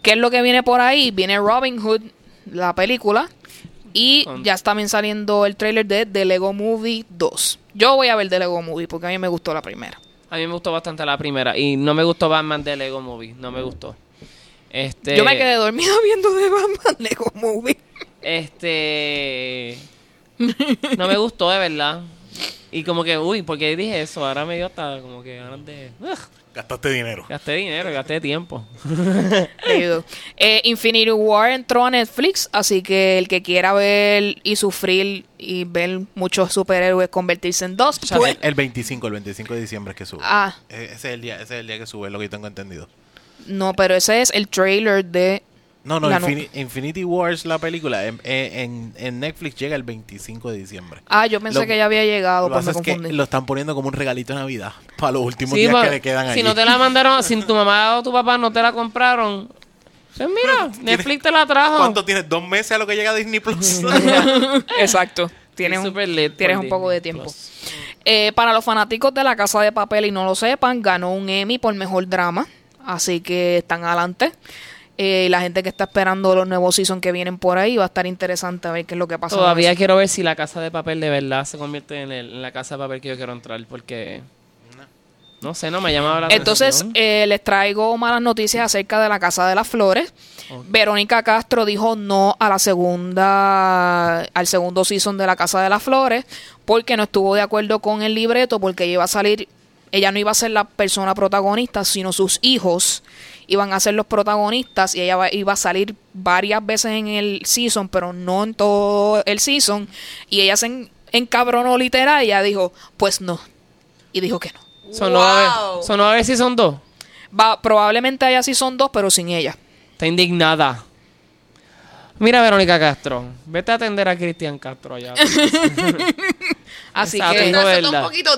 [0.01, 1.11] ¿Qué es lo que viene por ahí?
[1.11, 2.01] Viene Robin Hood,
[2.51, 3.29] la película,
[3.93, 7.59] y ya está también saliendo el trailer de The Lego Movie 2.
[7.73, 9.99] Yo voy a ver The Lego Movie porque a mí me gustó la primera.
[10.29, 13.33] A mí me gustó bastante la primera y no me gustó Batman de Lego Movie,
[13.37, 13.95] no me gustó.
[14.71, 17.77] Este, Yo me quedé dormida viendo de Batman Lego Movie.
[18.21, 19.77] Este.
[20.97, 22.01] No me gustó, de verdad.
[22.71, 24.25] Y como que, uy, ¿por qué dije eso?
[24.25, 25.91] Ahora me dio hasta como que ganas de.
[25.99, 26.17] Ugh,
[26.53, 27.25] Gastaste dinero.
[27.29, 28.65] gasté dinero, gasté tiempo.
[30.37, 35.63] Eh, Infinity War entró a Netflix, así que el que quiera ver y sufrir y
[35.65, 38.37] ver muchos superhéroes convertirse en dos, pues, sé.
[38.41, 40.21] El 25, el 25 de diciembre es que sube.
[40.23, 40.55] Ah.
[40.69, 42.29] E- Ese es el día, ese es el día que sube, es lo que yo
[42.29, 42.87] tengo entendido.
[43.47, 45.43] No, pero ese es el trailer de
[45.83, 46.09] No, no,
[46.53, 51.01] Infinity Wars, la película, en, en- en Netflix llega el 25 de diciembre.
[51.07, 53.45] Ah, yo pensé Lo- que ya había llegado, Lo pues me es que lo están
[53.45, 56.25] poniendo como un regalito de Navidad para los últimos Sí, días pa- que le quedan
[56.27, 56.43] si allí.
[56.43, 59.49] no te la mandaron, si tu mamá o tu papá no te la compraron,
[60.17, 61.77] pues mira, Netflix te la trajo.
[61.77, 62.29] ¿Cuánto tienes?
[62.29, 63.81] ¿Dos meses a lo que llega Disney Plus?
[64.79, 65.31] Exacto.
[65.55, 65.93] Tienes, un,
[66.37, 67.31] tienes un poco de tiempo.
[68.05, 71.29] Eh, para los fanáticos de La Casa de Papel y no lo sepan, ganó un
[71.29, 72.47] Emmy por Mejor Drama.
[72.85, 74.31] Así que están adelante.
[74.97, 77.83] Eh, y la gente que está esperando los nuevos seasons que vienen por ahí va
[77.83, 79.35] a estar interesante a ver qué es lo que pasa.
[79.35, 82.41] Todavía quiero ver si la casa de papel de verdad se convierte en, el- en
[82.41, 84.21] la casa de papel que yo quiero entrar, porque
[85.41, 89.17] no sé, no me llamaba la Entonces, eh, les traigo malas noticias acerca de la
[89.19, 90.13] Casa de las Flores.
[90.67, 95.81] Verónica Castro dijo no a la segunda, al segundo season de la Casa de las
[95.81, 96.25] Flores,
[96.65, 99.47] porque no estuvo de acuerdo con el libreto, porque iba a salir,
[99.91, 103.03] ella no iba a ser la persona protagonista, sino sus hijos
[103.47, 107.89] iban a ser los protagonistas y ella iba a salir varias veces en el season,
[107.89, 109.87] pero no en todo el season.
[110.29, 113.39] Y ella se en- encabronó literal y ella dijo, pues no.
[114.13, 114.59] Y dijo que no.
[114.93, 115.75] So, no a Wow.
[115.77, 116.75] ver, so, no va a ver si son dos.
[117.37, 119.55] Va, probablemente haya sí son dos, pero sin ella.
[119.93, 120.83] Está indignada.
[122.19, 125.13] Mira, Verónica Castro, vete a atender a Cristian Castro allá.
[126.93, 128.31] Así Exacto, que un poquito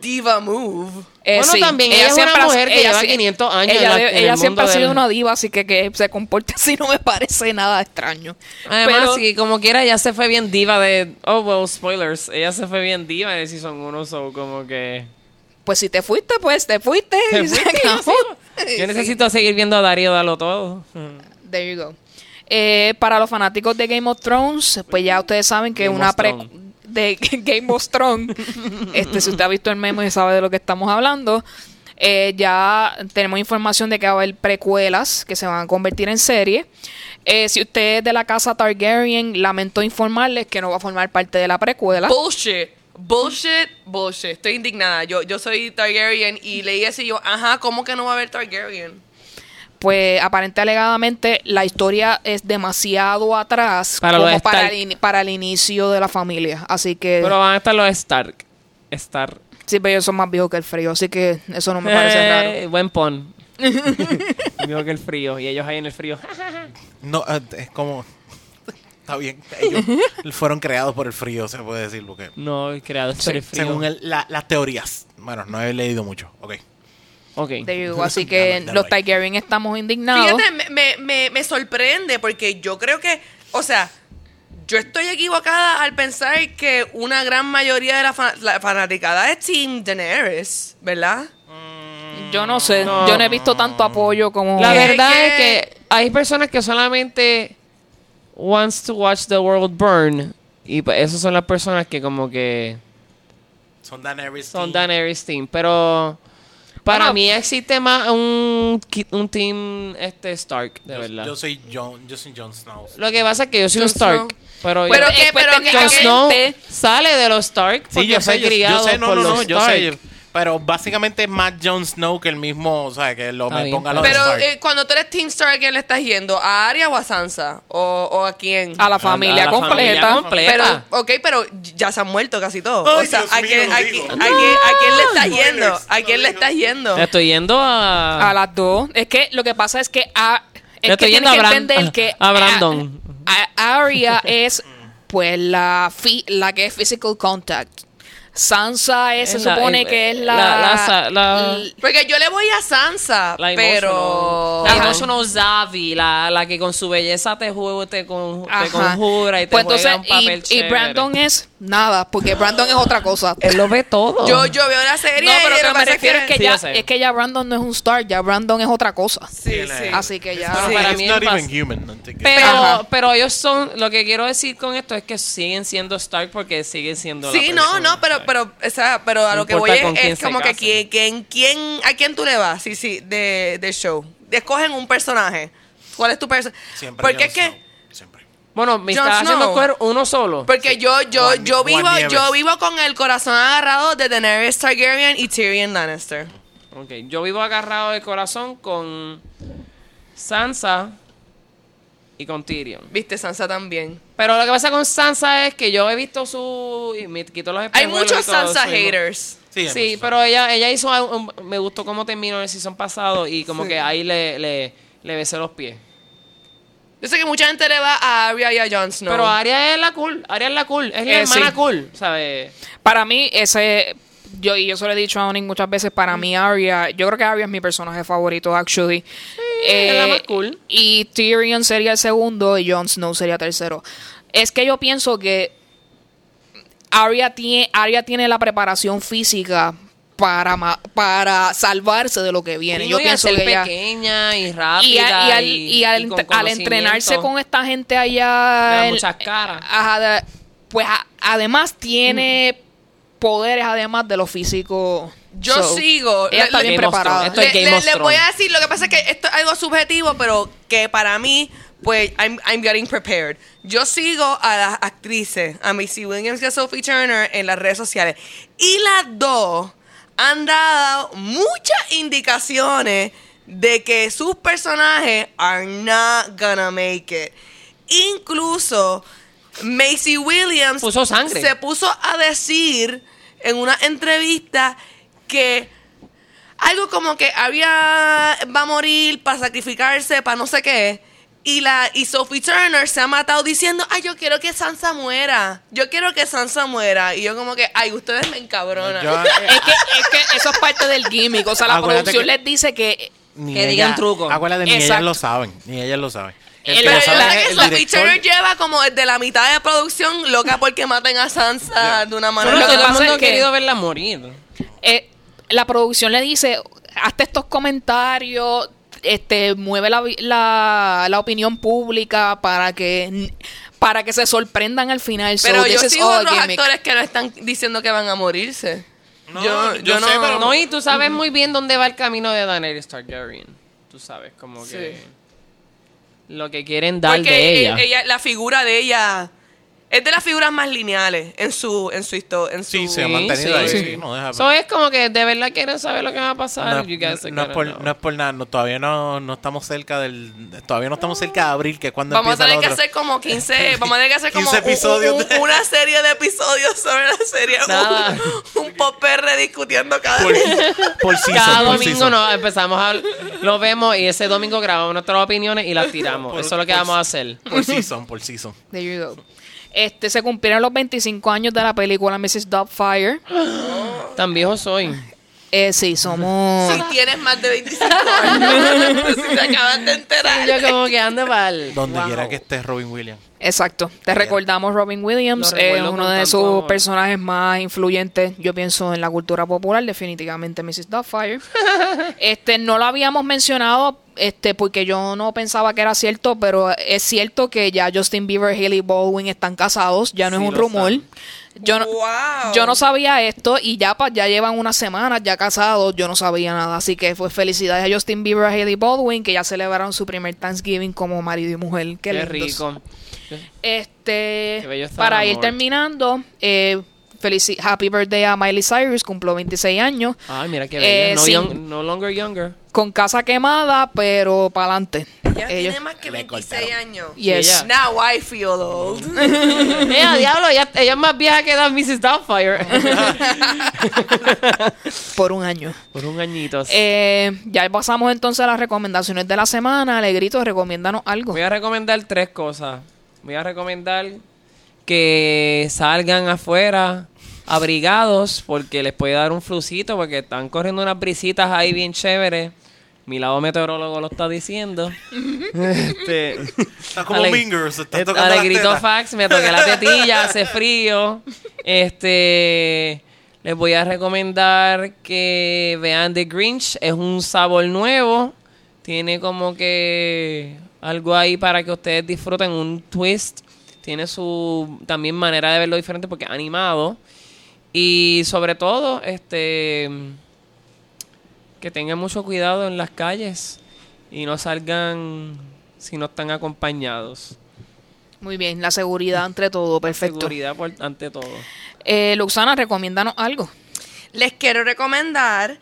[0.00, 0.90] diva move.
[1.24, 3.76] eh, Bueno, sí, también ella es siempre una mujer que ella lleva sí- 500 años
[3.76, 5.66] Ella, en la- de- en ella el siempre ha sido del- una diva, así que
[5.66, 8.36] que se comporte así no me parece nada extraño.
[8.68, 11.14] Además, Pero- sí, como quiera, ella se fue bien diva de...
[11.26, 12.28] Oh, well, spoilers.
[12.30, 15.04] Ella se fue bien diva de Season 1, so como que...
[15.64, 17.18] Pues si te fuiste, pues te fuiste.
[17.30, 18.12] Te y se fuiste, acabó.
[18.78, 20.82] Yo necesito seguir viendo a Darío Dalo todo.
[21.50, 21.94] There you go.
[22.50, 26.14] Eh, para los fanáticos de Game of Thrones, pues ya ustedes saben que Game una
[26.14, 26.48] pre Thrones.
[26.88, 28.34] De Game of Thrones,
[28.92, 31.44] este, si usted ha visto el memo y sabe de lo que estamos hablando,
[31.96, 36.08] eh, ya tenemos información de que va a haber precuelas que se van a convertir
[36.08, 36.66] en serie.
[37.24, 41.10] Eh, si usted es de la casa Targaryen, lamento informarles que no va a formar
[41.10, 42.08] parte de la precuela.
[42.08, 42.70] Bullshit.
[42.96, 44.30] Bullshit, bullshit.
[44.30, 45.04] Estoy indignada.
[45.04, 48.14] Yo, yo soy Targaryen y leí eso y yo, ajá, ¿cómo que no va a
[48.14, 49.07] haber Targaryen?
[49.78, 54.72] Pues aparente alegadamente la historia es demasiado atrás Para como para Stark.
[54.74, 56.64] el, ini- para el inicio de la familia.
[56.68, 57.20] Así que...
[57.22, 58.34] Pero van a estar los Stark.
[58.90, 59.38] Star.
[59.66, 62.18] Sí, pero ellos son más viejos que el frío, así que eso no me parece
[62.18, 62.70] Eh, raro.
[62.70, 63.34] Buen pon.
[64.66, 65.38] Digo que el frío.
[65.38, 66.18] Y ellos ahí en el frío.
[67.02, 68.04] No, eh, es como.
[69.00, 69.40] está bien.
[69.60, 69.84] Ellos
[70.34, 72.04] fueron creados por el frío, se puede decir.
[72.06, 73.64] Porque, No, creado por el frío.
[73.66, 75.06] según el- la- las teorías.
[75.18, 76.30] Bueno, no he leído mucho.
[76.40, 76.54] Ok.
[77.38, 77.50] Ok.
[77.64, 78.02] There you.
[78.02, 78.88] Así que los.
[78.88, 80.24] Targaryen estamos indignados.
[80.26, 83.20] Fíjate, me, me, me, me sorprende porque yo creo que,
[83.52, 83.90] o sea,
[84.66, 89.38] yo estoy equivocada al pensar que una gran mayoría de la, fa- la fanaticada es
[89.38, 91.24] Team Daenerys, ¿verdad?
[92.32, 92.84] Yo no sé.
[92.84, 93.08] No.
[93.08, 94.60] Yo no he visto tanto apoyo como...
[94.60, 95.26] La ¿Qué- verdad qué?
[95.26, 95.32] es
[95.72, 97.56] que hay personas que solamente
[98.36, 100.34] wants to watch the world burn
[100.64, 102.76] y pues esas son las personas que como que
[103.82, 104.46] Son Daenerys.
[104.46, 104.70] son.
[104.70, 106.18] Daenerys team, pero
[106.88, 107.14] para Bueno.
[107.14, 108.80] mí existe más un,
[109.10, 111.26] un team este Stark, de Yo- verdad.
[111.26, 112.86] Yo, soy John, yo soy Jon Snow.
[112.96, 114.28] Lo que pasa es que yo soy un Stark, Snow.
[114.62, 116.30] pero, Pero yo- que- pero que- Jon que- Snow
[116.70, 119.16] sale de los Stark porque Sí, yo fue sé, yo, criado yo sé, no, por
[119.16, 119.76] no, los no, yo Stark.
[119.78, 119.98] sé.
[120.38, 123.90] Pero básicamente es más Jon Snow que el mismo, o sea, que lo me ponga
[123.90, 124.12] está lo bien.
[124.14, 126.38] de Pero eh, cuando tú eres Team Stark, ¿a quién le estás yendo?
[126.40, 127.62] ¿A Arya o a Sansa?
[127.68, 128.74] ¿O, o a quién?
[128.78, 129.74] A la familia a la completa.
[129.76, 130.84] familia completa.
[130.90, 132.88] Pero, ok, pero ya se han muerto casi todos.
[132.98, 135.26] Ay, o sea, ¿a, mío, quién, lo a, quién, a quién- a quién le estás
[135.46, 135.80] yendo?
[135.88, 136.96] ¿A quién le estás yendo?
[136.96, 138.88] Estoy yendo a A las dos.
[138.94, 140.10] Es que lo que pasa es que...
[140.14, 140.42] A,
[140.80, 142.14] es Yo que estoy tienes yendo que a Bran- entender que...
[142.18, 143.00] a Brandon.
[143.26, 144.62] A, a- Arya es
[145.08, 147.87] pues la, fi- la que es physical contact.
[148.38, 150.34] Sansa es, se Es la- supone eh, que es la...
[150.36, 154.62] la- la sa- la- l- Porque yo le voy a Sansa, La pero...
[154.66, 158.68] La emotional Zavi, la, la que con su belleza te, ju- te, con- te Ajá.
[158.70, 160.68] conjura y te Pues juega entonces, un y- papel y, chévere.
[160.70, 163.34] Brandon es nada, porque Brandon es otra cosa.
[163.40, 164.26] Él lo ve todo.
[164.28, 166.54] Yo, yo veo la serie No, pero y que lo me refiero es que, ya,
[166.54, 169.26] es que ya Brandon no es un star, ya Brandon es otra cosa.
[169.26, 169.84] Sí, sí.
[169.92, 170.54] Así que ya...
[170.68, 170.74] Sí.
[170.74, 172.00] para mí not es even human.
[172.22, 172.82] Pero, Ajá.
[172.88, 176.62] pero ellos son, lo que quiero decir con esto es que siguen siendo Stark porque
[176.62, 178.20] siguen siendo la Sí, no, no, pero.
[178.28, 181.80] Pero, o sea, pero a No lo que voy es, como que quién, quién, quién,
[181.82, 184.04] a quién tú le vas, sí, sí, de, del show.
[184.30, 185.50] Escogen un personaje.
[185.96, 186.60] ¿Cuál es tu personaje?
[186.74, 187.62] Siempre Porque es que.
[188.54, 189.48] Bueno, me Jon está haciendo Snow.
[189.50, 190.44] escoger uno solo.
[190.44, 195.16] porque yo, yo, Juan- yo vivo, yo vivo con el corazón agarrado de Daenerys Targaryen
[195.16, 196.26] y Tyrion Lannister.
[196.76, 199.22] Ok, yo vivo agarrado de corazón con
[200.14, 200.90] Sansa
[202.18, 202.82] y con Tyrion.
[202.90, 204.00] Viste, Sansa también.
[204.16, 206.94] Pero lo que pasa con Sansa es que yo he visto su...
[207.00, 209.38] y me quito los Hay muchos Sansa soy- haters.
[209.50, 213.44] Sí, Sí, pero ella, ella hizo un- me gustó cómo terminó el season pasado y
[213.44, 213.70] como Sí.
[213.70, 215.76] que ahí le, le, le besé los pies.
[217.00, 219.12] Yo sé que mucha gente le va a Arya y a Jon Snow.
[219.12, 221.52] Pero Arya es la cool, Arya es la cool, es la Eh, hermana sí.
[221.54, 222.52] cool, ¿sabes?
[222.82, 223.94] Para mí, ese.
[224.40, 227.06] Yo, y yo se lo he dicho a Onyx muchas veces, para mí Arya, yo
[227.06, 229.02] creo que Arya es mi personaje favorito, actually.
[229.66, 230.58] Eh, es la más cool.
[230.68, 233.82] Y Tyrion sería el segundo y Jon Snow sería tercero.
[234.32, 235.52] Es que yo pienso que
[236.90, 239.74] Arya tiene, Arya tiene la preparación física
[240.16, 240.56] para,
[240.94, 242.84] para salvarse de lo que viene.
[242.84, 243.62] Sí, yo pienso que ella...
[243.64, 245.48] pequeña y rápida y al, y,
[245.78, 248.86] y al, y con ent- al entrenarse con esta gente allá.
[248.90, 249.62] Muchas caras.
[249.68, 250.24] ajá,
[250.68, 252.58] pues a- además tiene
[253.18, 255.12] poderes, además de lo físico.
[255.40, 256.28] Yo So, sigo.
[256.30, 257.20] Ella Le- está le- bien Game of preparada.
[257.24, 257.38] Thrones.
[257.38, 259.10] Esto es Le- Game le- of les voy a decir, lo que pasa es que
[259.10, 261.50] esto es algo subjetivo, pero que para mí,
[261.82, 263.36] pues, I'm, I'm getting prepared.
[263.62, 267.78] Yo sigo a las actrices, a Missy Williams y a Sophie Turner en las redes
[267.78, 268.16] sociales.
[268.56, 269.70] Y las dos
[270.16, 273.12] han dado muchas indicaciones
[273.46, 277.32] de que sus personajes are not gonna make it.
[277.88, 279.04] Incluso
[279.62, 281.40] Macy Williams Puso sangre.
[281.40, 283.02] se puso a decir
[283.40, 284.76] en una entrevista
[285.28, 285.68] que
[286.58, 291.00] algo como que había va a morir para sacrificarse para no sé qué
[291.44, 295.62] y la y Sophie Turner se ha matado diciendo ay yo quiero que Sansa muera
[295.70, 299.60] yo quiero que Sansa muera y yo como que ay ustedes me encabronan Yo- Es
[299.60, 301.46] que, es que eso es parte del gimmick.
[301.46, 303.12] O sea, la producción que- les dice que.
[303.36, 304.30] ni Que ella- digan truco.
[304.30, 305.04] Acuérdate, ni ellas Exacto.
[305.04, 305.52] lo saben.
[305.66, 306.34] Ni ellas lo saben.
[306.64, 308.00] El El- que pero yo Sophie director.
[308.00, 312.28] Turner lleva como desde la mitad de producción loca porque maten a Sansa de una
[312.34, 314.20] Pero Lo manera que todo el mundo es ha que- querido verla morir.
[314.82, 315.08] eh,
[315.50, 316.58] la producción le dice:
[316.96, 318.70] hazte estos comentarios,
[319.02, 323.32] este, mueve la, la, la opinión pública para que.
[323.78, 325.38] Para que se sorprendan al final.
[325.38, 326.58] So, pero yo sigo otros gimmick.
[326.58, 328.84] actores que no están diciendo que van a morirse
[329.32, 331.86] No, yo, yo yo no sé, pero- No, y tú sabes muy bien dónde va
[331.86, 333.46] el camino de Daenerys Targaryen.
[333.88, 334.72] Tú sabes, como Sí.
[334.72, 335.00] que...
[336.28, 337.76] Lo que quieren dar Porque de ella.
[337.76, 339.30] e- ella, la figura de ella
[339.90, 342.56] es de las figuras más lineales en su en su historia.
[342.56, 343.62] En su, Sí, se ha mantenido sí.
[343.62, 343.68] ahí.
[343.68, 343.84] Sí.
[343.92, 346.34] sí, no deja- Eso es como que de verdad quieren saber lo que va a
[346.34, 346.76] pasar.
[346.76, 349.32] no, You guys are no es por, no es por nada, no, todavía no, no
[349.34, 350.32] estamos cerca del,
[350.66, 352.90] todavía no estamos cerca de abril, que es cuando Vamos a tener lo que hacer
[352.90, 356.02] como 15, vamos a tener que hacer como 15 un- episodios un- de- una serie
[356.02, 357.58] de episodios sobre la serie.
[357.66, 358.16] Nada.
[358.56, 359.02] Un, un pop
[359.38, 360.74] discutiendo cada por, día.
[361.00, 362.10] por season, Cada por domingo season.
[362.10, 362.94] no, empezamos a
[363.42, 366.32] Lo vemos y ese domingo grabamos nuestras opiniones y las tiramos.
[366.32, 367.38] Por- Eso es lo que por- vamos a hacer.
[367.48, 368.52] Por season, por season.
[368.70, 369.16] There you go.
[369.78, 372.50] Este, se cumplieron los 25 años de la película Mrs.
[372.50, 373.20] Doubtfire.
[374.16, 374.92] Tan viejo soy.
[375.50, 376.74] Eh, sí, somos...
[376.74, 377.84] Si tienes más de 25
[378.22, 380.46] años, pues si te acabas de enterar.
[380.46, 381.72] Yo como que ando mal.
[381.74, 382.06] Donde Wow.
[382.08, 383.20] quiera que esté Robin Williams.
[383.40, 383.90] Exacto.
[384.04, 386.66] Te recordamos Robin Williams, es uno de sus amor.
[386.66, 390.90] personajes más influyentes, yo pienso, en la cultura popular, definitivamente Mrs.
[390.90, 391.38] Doubtfire.
[392.18, 397.02] este, no lo habíamos mencionado, este, porque yo no pensaba que era cierto, pero es
[397.02, 400.54] cierto que ya Justin Bieber y Haley Baldwin están casados, ya no Sí, es un
[400.54, 400.92] rumor.
[400.92, 401.08] están.
[401.60, 402.52] Yo no, Wow.
[402.54, 406.14] yo no sabía esto y ya, pa- ya llevan unas semanas ya casados, yo no
[406.14, 406.76] sabía nada.
[406.76, 410.06] Así que fue felicidades a Justin Bieber y a Haley Baldwin que ya celebraron su
[410.06, 411.86] primer Thanksgiving como marido y mujer.
[412.00, 412.80] Qué, Qué rico.
[413.62, 416.80] Este, Qué bello está para ir terminando, eh,
[417.20, 421.14] felici- happy birthday a Miley Cyrus, cumplió 26 años, Ay, mira qué Eh, bello.
[421.16, 421.32] no, sí.
[421.32, 422.52] young- no longer younger.
[422.72, 425.06] con casa quemada, pero para adelante.
[425.34, 426.88] Ya Ellos, tiene más que Le 26 cortaron.
[426.88, 427.06] años.
[427.16, 427.62] yes.
[427.64, 429.18] ella- Now I feel old.
[429.90, 432.00] ella, diablo, ella, ella es más vieja que la Mrs.
[432.00, 432.58] Doubtfire.
[435.16, 435.72] por un año.
[435.92, 436.62] Por un añito.
[436.70, 439.98] Eh, ya pasamos entonces a las recomendaciones de la semana.
[439.98, 441.32] Alegrito, recomiéndanos algo.
[441.32, 442.80] Voy a recomendar tres cosas.
[443.22, 444.06] Voy a recomendar
[444.88, 447.08] que salgan afuera
[447.44, 452.52] abrigados porque les puede dar un flucito porque están corriendo unas brisitas ahí bien chéveres.
[453.04, 454.90] Mi lado meteorólogo lo está diciendo.
[455.54, 456.40] este,
[456.80, 458.80] Está como Ale- Mean Girls, está eh, tocando tetas.
[458.80, 461.20] fax, me toqué la tetilla, hace frío.
[461.64, 463.02] Este,
[463.42, 468.32] les voy a recomendar que vean The Grinch, es un sabor nuevo.
[468.80, 473.40] Tiene como que algo ahí para que ustedes disfruten un twist.
[473.88, 476.98] Tiene su también manera de verlo diferente porque es animado.
[477.72, 479.88] Y sobre todo, este
[481.58, 483.60] que tengan mucho cuidado en las calles
[484.10, 485.38] y no salgan
[485.78, 487.38] si no están acompañados.
[488.20, 490.20] Muy bien, la seguridad entre todo, perfecto.
[490.20, 491.30] Seguridad por, ante todo.
[491.82, 493.48] Eh, Luxana, recomiéndanos algo.
[494.12, 495.58] Les quiero recomendar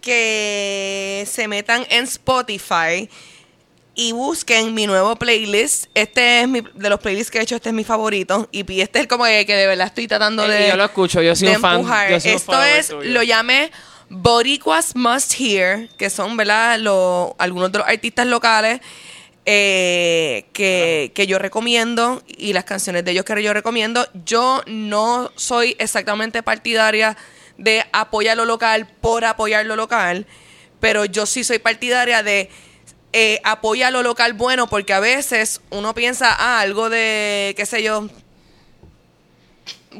[0.00, 3.06] que se metan en Spotify
[3.98, 5.86] y busquen mi nuevo playlist.
[5.94, 8.48] Este es mi, de los playlists que he hecho, este es mi favorito.
[8.52, 10.68] Y este es como que, que de verdad estoy tratando Eh, de.
[10.68, 11.76] yo lo escucho, yo soy de un fan.
[11.76, 12.10] empujar.
[12.10, 13.72] yo soy un Esto es, lo llamé
[14.08, 16.78] Boricuas Must Hear, que son, ¿verdad?
[16.78, 18.80] Lo- algunos de los artistas locales
[19.46, 24.06] eh, que, que yo recomiendo y las canciones de ellos que yo recomiendo.
[24.24, 27.16] Yo no soy exactamente partidaria
[27.56, 30.26] de apoyar lo local por apoyar lo local,
[30.80, 32.50] pero yo sí soy partidaria de
[33.12, 37.82] eh, apoyar lo local bueno, porque a veces uno piensa, ah, algo de, qué sé
[37.82, 38.08] yo,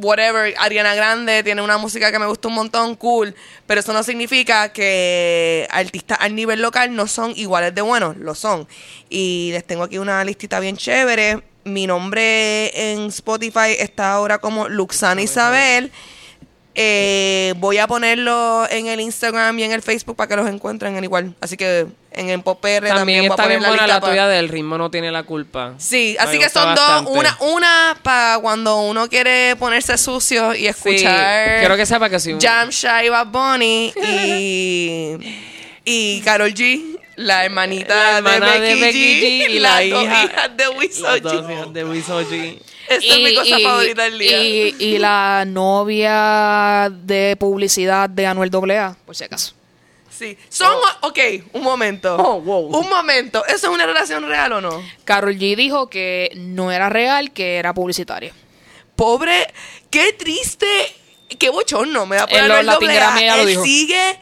[0.03, 3.35] whatever, Ariana Grande tiene una música que me gusta un montón, cool,
[3.67, 8.35] pero eso no significa que artistas al nivel local no son iguales de buenos, lo
[8.35, 8.69] son.
[9.09, 11.43] Y les tengo aquí una listita bien chévere.
[11.65, 15.91] Mi nombre en Spotify está ahora como Luxana Isabel.
[16.79, 20.95] Eh, voy a ponerlo en el Instagram y en el Facebook para que los encuentren
[20.97, 21.35] en igual.
[21.41, 24.77] Así que en el Pop PR también, está bien buena la pa- tuya del ritmo
[24.77, 25.72] no tiene la culpa.
[25.79, 27.11] Sí, así que son bastante.
[27.11, 27.18] dos.
[27.18, 32.16] Una, una para cuando uno quiere ponerse sucio y Sí, escuchar quiero que sepa que
[32.31, 32.39] un...
[32.41, 35.16] Jam Shy Bad Bunny y,
[35.85, 39.81] y Carol G, la hermanita La hermana de, de Becky Becky G, G y la
[39.81, 42.59] las dos hija- hijas de Wiso Las dos hijas de Wiso G.
[42.89, 44.43] Esa es mi cosa favorita del día.
[44.45, 49.55] y- y la novia de publicidad de Anuel AA, por si acaso.
[50.11, 50.39] Sí.
[50.49, 51.19] Son, ok,
[51.53, 52.17] un momento.
[52.17, 52.75] Oh, wow.
[52.79, 53.45] Un momento.
[53.47, 54.83] ¿Eso es una relación real o no?
[55.05, 58.33] Carol G dijo que no era real, que era publicitaria.
[58.95, 59.53] Pobre,
[59.91, 60.67] qué triste,
[61.39, 63.41] qué bochorno me da por Anuel AA.
[63.41, 63.62] Él dijo.
[63.64, 64.19] sigue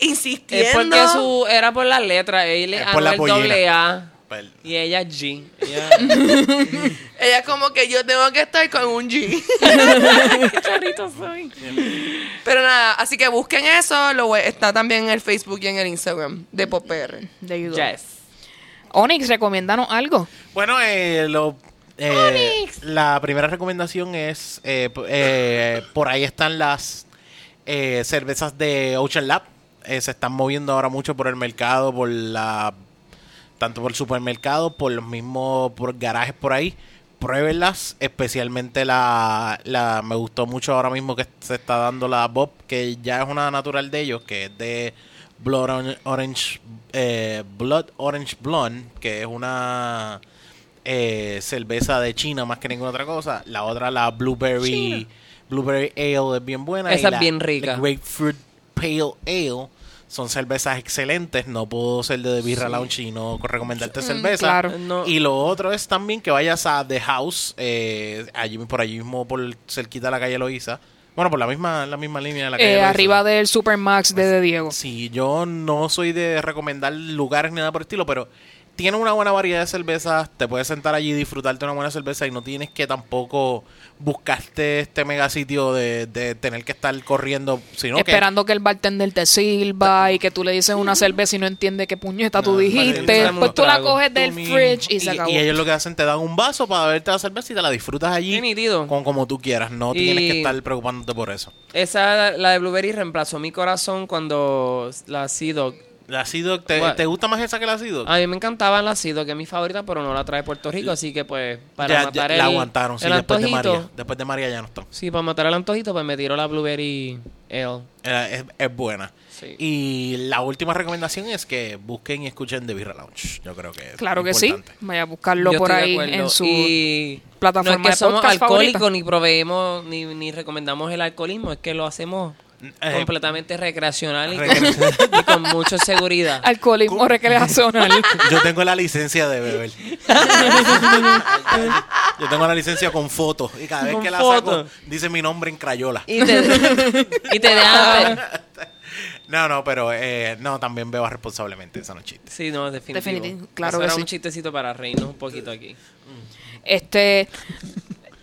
[0.00, 0.68] insistiendo.
[0.68, 2.44] Es porque su, era por las letras.
[2.46, 5.44] Él Es es por la doble A Pues, y ella G.
[5.60, 5.90] Ella...
[7.20, 9.42] Ella es como que yo tengo que estar con un G.
[9.60, 11.52] Qué soy.
[12.44, 14.14] Pero nada, así que busquen eso.
[14.14, 17.28] Lo voy- está también en el Facebook y en el Instagram de PopR.
[17.46, 17.76] There you go.
[17.76, 18.02] Yes.
[18.92, 20.26] Onyx, recomiéndanos algo.
[20.54, 21.56] Bueno, eh, lo,
[21.98, 27.06] eh, la primera recomendación es, eh, eh, por ahí están las
[27.66, 29.42] eh, cervezas de Ocean Lab.
[29.84, 32.74] Eh, se están moviendo ahora mucho por el mercado, por la
[33.58, 36.74] tanto por el supermercado, por los mismos por garajes por ahí.
[37.18, 42.50] Pruébenlas, especialmente la, la me gustó mucho ahora mismo que se está dando la Bob,
[42.66, 44.94] que ya es una natural de ellos, que es de
[45.38, 46.60] Blood Orange,
[46.94, 50.22] eh, Blood Orange Blonde, que es una
[50.86, 53.42] eh, cerveza de China más que ninguna otra cosa.
[53.44, 55.06] La otra, la Blueberry
[55.50, 56.92] Blueberry Ale es bien buena.
[56.94, 57.66] Esa y es bien rica.
[57.66, 58.36] la Grapefruit
[58.74, 59.68] Pale Ale
[60.10, 61.46] son cervezas excelentes.
[61.46, 64.38] No puedo ser de The Birra Lounge y no recomendarte cerveza.
[64.44, 64.76] claro.
[64.76, 65.06] No.
[65.06, 69.26] Y lo otro es también que vayas a The House, eh, allí por allí mismo,
[69.28, 70.80] por cerquita de la calle Loíza.
[71.14, 74.26] Bueno, por la misma, la misma línea de la calle Eh, arriba del Supermax de,
[74.26, 74.72] de Diego.
[74.72, 78.28] Sí, yo no soy de recomendar lugares ni nada por el estilo, pero
[78.76, 80.30] tiene una buena variedad de cervezas.
[80.36, 83.62] Te puedes sentar allí y disfrutarte una buena cerveza y no tienes que tampoco
[83.98, 88.60] buscarte este mega sitio de, de tener que estar corriendo, sino que Esperando que el
[88.60, 92.40] bartender te sirva y que tú le dices una cerveza y no entiende qué puñeta
[92.42, 93.24] tú No, dijiste.
[93.24, 95.30] vale, Pues tú la coges tú del fridge y se acabó.
[95.30, 97.62] Y ellos lo que hacen te dan un vaso para beberte la cerveza y te
[97.62, 98.40] la disfrutas allí
[98.88, 99.70] con, como tú quieras.
[99.70, 101.52] No Y- tienes que estar preocupándote por eso.
[101.74, 105.74] Esa, la de Blueberry, reemplazó mi corazón cuando la Sea Dog.
[106.10, 108.04] La Cido, ¿te, gusta más esa que la Cido?
[108.08, 110.70] A mí me encantaba la Dog, que es mi favorita, pero no la trae Puerto
[110.72, 113.46] Rico, así que pues para Ya- ya matar el, la aguantaron, sí, el después de
[113.46, 113.72] antojito.
[113.74, 113.88] María.
[113.96, 114.84] Después de María ya no está.
[114.90, 117.18] Sí, para matar el antojito, pues me tiró la Blueberry
[117.50, 117.80] Ale.
[118.02, 119.12] Eh, Es, es buena.
[119.30, 119.54] Sí.
[119.58, 123.40] Y la última recomendación es que busquen y escuchen The Birra Lounge.
[123.44, 124.54] Yo creo que es Claro que sí.
[124.80, 127.96] Vaya a buscarlo Yo por de ahí en su y plataforma no es que de
[127.96, 133.56] somos alcohólicos ni proveemos ni, ni recomendamos el alcoholismo, es que lo hacemos Eh, completamente
[133.56, 134.46] recreacional y con,
[135.20, 136.40] y con mucha seguridad.
[136.44, 137.90] alcoholismo recreacional.
[138.30, 139.70] Yo tengo la licencia de beber.
[142.18, 143.50] Yo tengo la licencia con fotos.
[143.58, 146.02] Y cada vez Con que la saco, dice mi nombre en crayola.
[146.06, 148.20] Y te, y te dejan...
[149.28, 151.78] No, no, pero eh, no, también beba responsablemente.
[151.78, 152.28] Eso no es chiste.
[152.28, 153.12] Sí, no, definitivo.
[153.14, 154.00] Definitivo, claro Eso que era sí.
[154.00, 155.76] un chistecito para reírnos un poquito aquí.
[156.64, 157.28] Este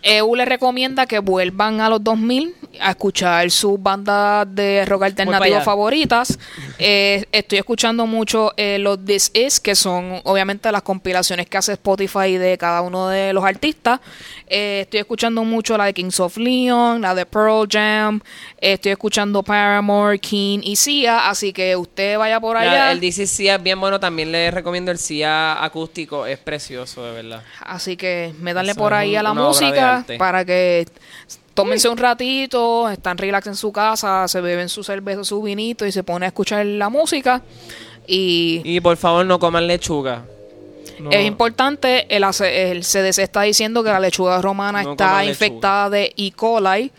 [0.02, 5.60] EU le recomienda que vuelvan a los 2000 a escuchar sus bandas de rock alternativo
[5.62, 6.38] favoritas.
[6.78, 11.72] Eh, estoy escuchando mucho eh, los This Is, que son obviamente las compilaciones que hace
[11.72, 14.00] Spotify de cada uno de los artistas.
[14.46, 18.20] Eh, estoy escuchando mucho la de Kings of Leon, la de Pearl Jam.
[18.60, 21.28] Eh, estoy escuchando Paramore, Keen y Sia.
[21.28, 22.92] Así que usted vaya por allá.
[22.92, 27.12] El DC Cia es bien bueno, también le recomiendo el Cia acústico, es precioso, de
[27.22, 27.42] verdad.
[27.60, 29.87] Así que métanle Eso por ahí a la música
[30.18, 30.86] para que
[31.54, 35.92] tómense un ratito, están relax en su casa, se beben su cerveza, su vinito y
[35.92, 37.42] se pone a escuchar la música.
[38.06, 40.24] Y Y por favor no coman lechuga.
[41.00, 41.10] No.
[41.10, 45.24] es importante, el, el CDC está diciendo que la lechuga romana No está lechuga.
[45.30, 46.32] infectada de E.
[46.32, 46.90] coli.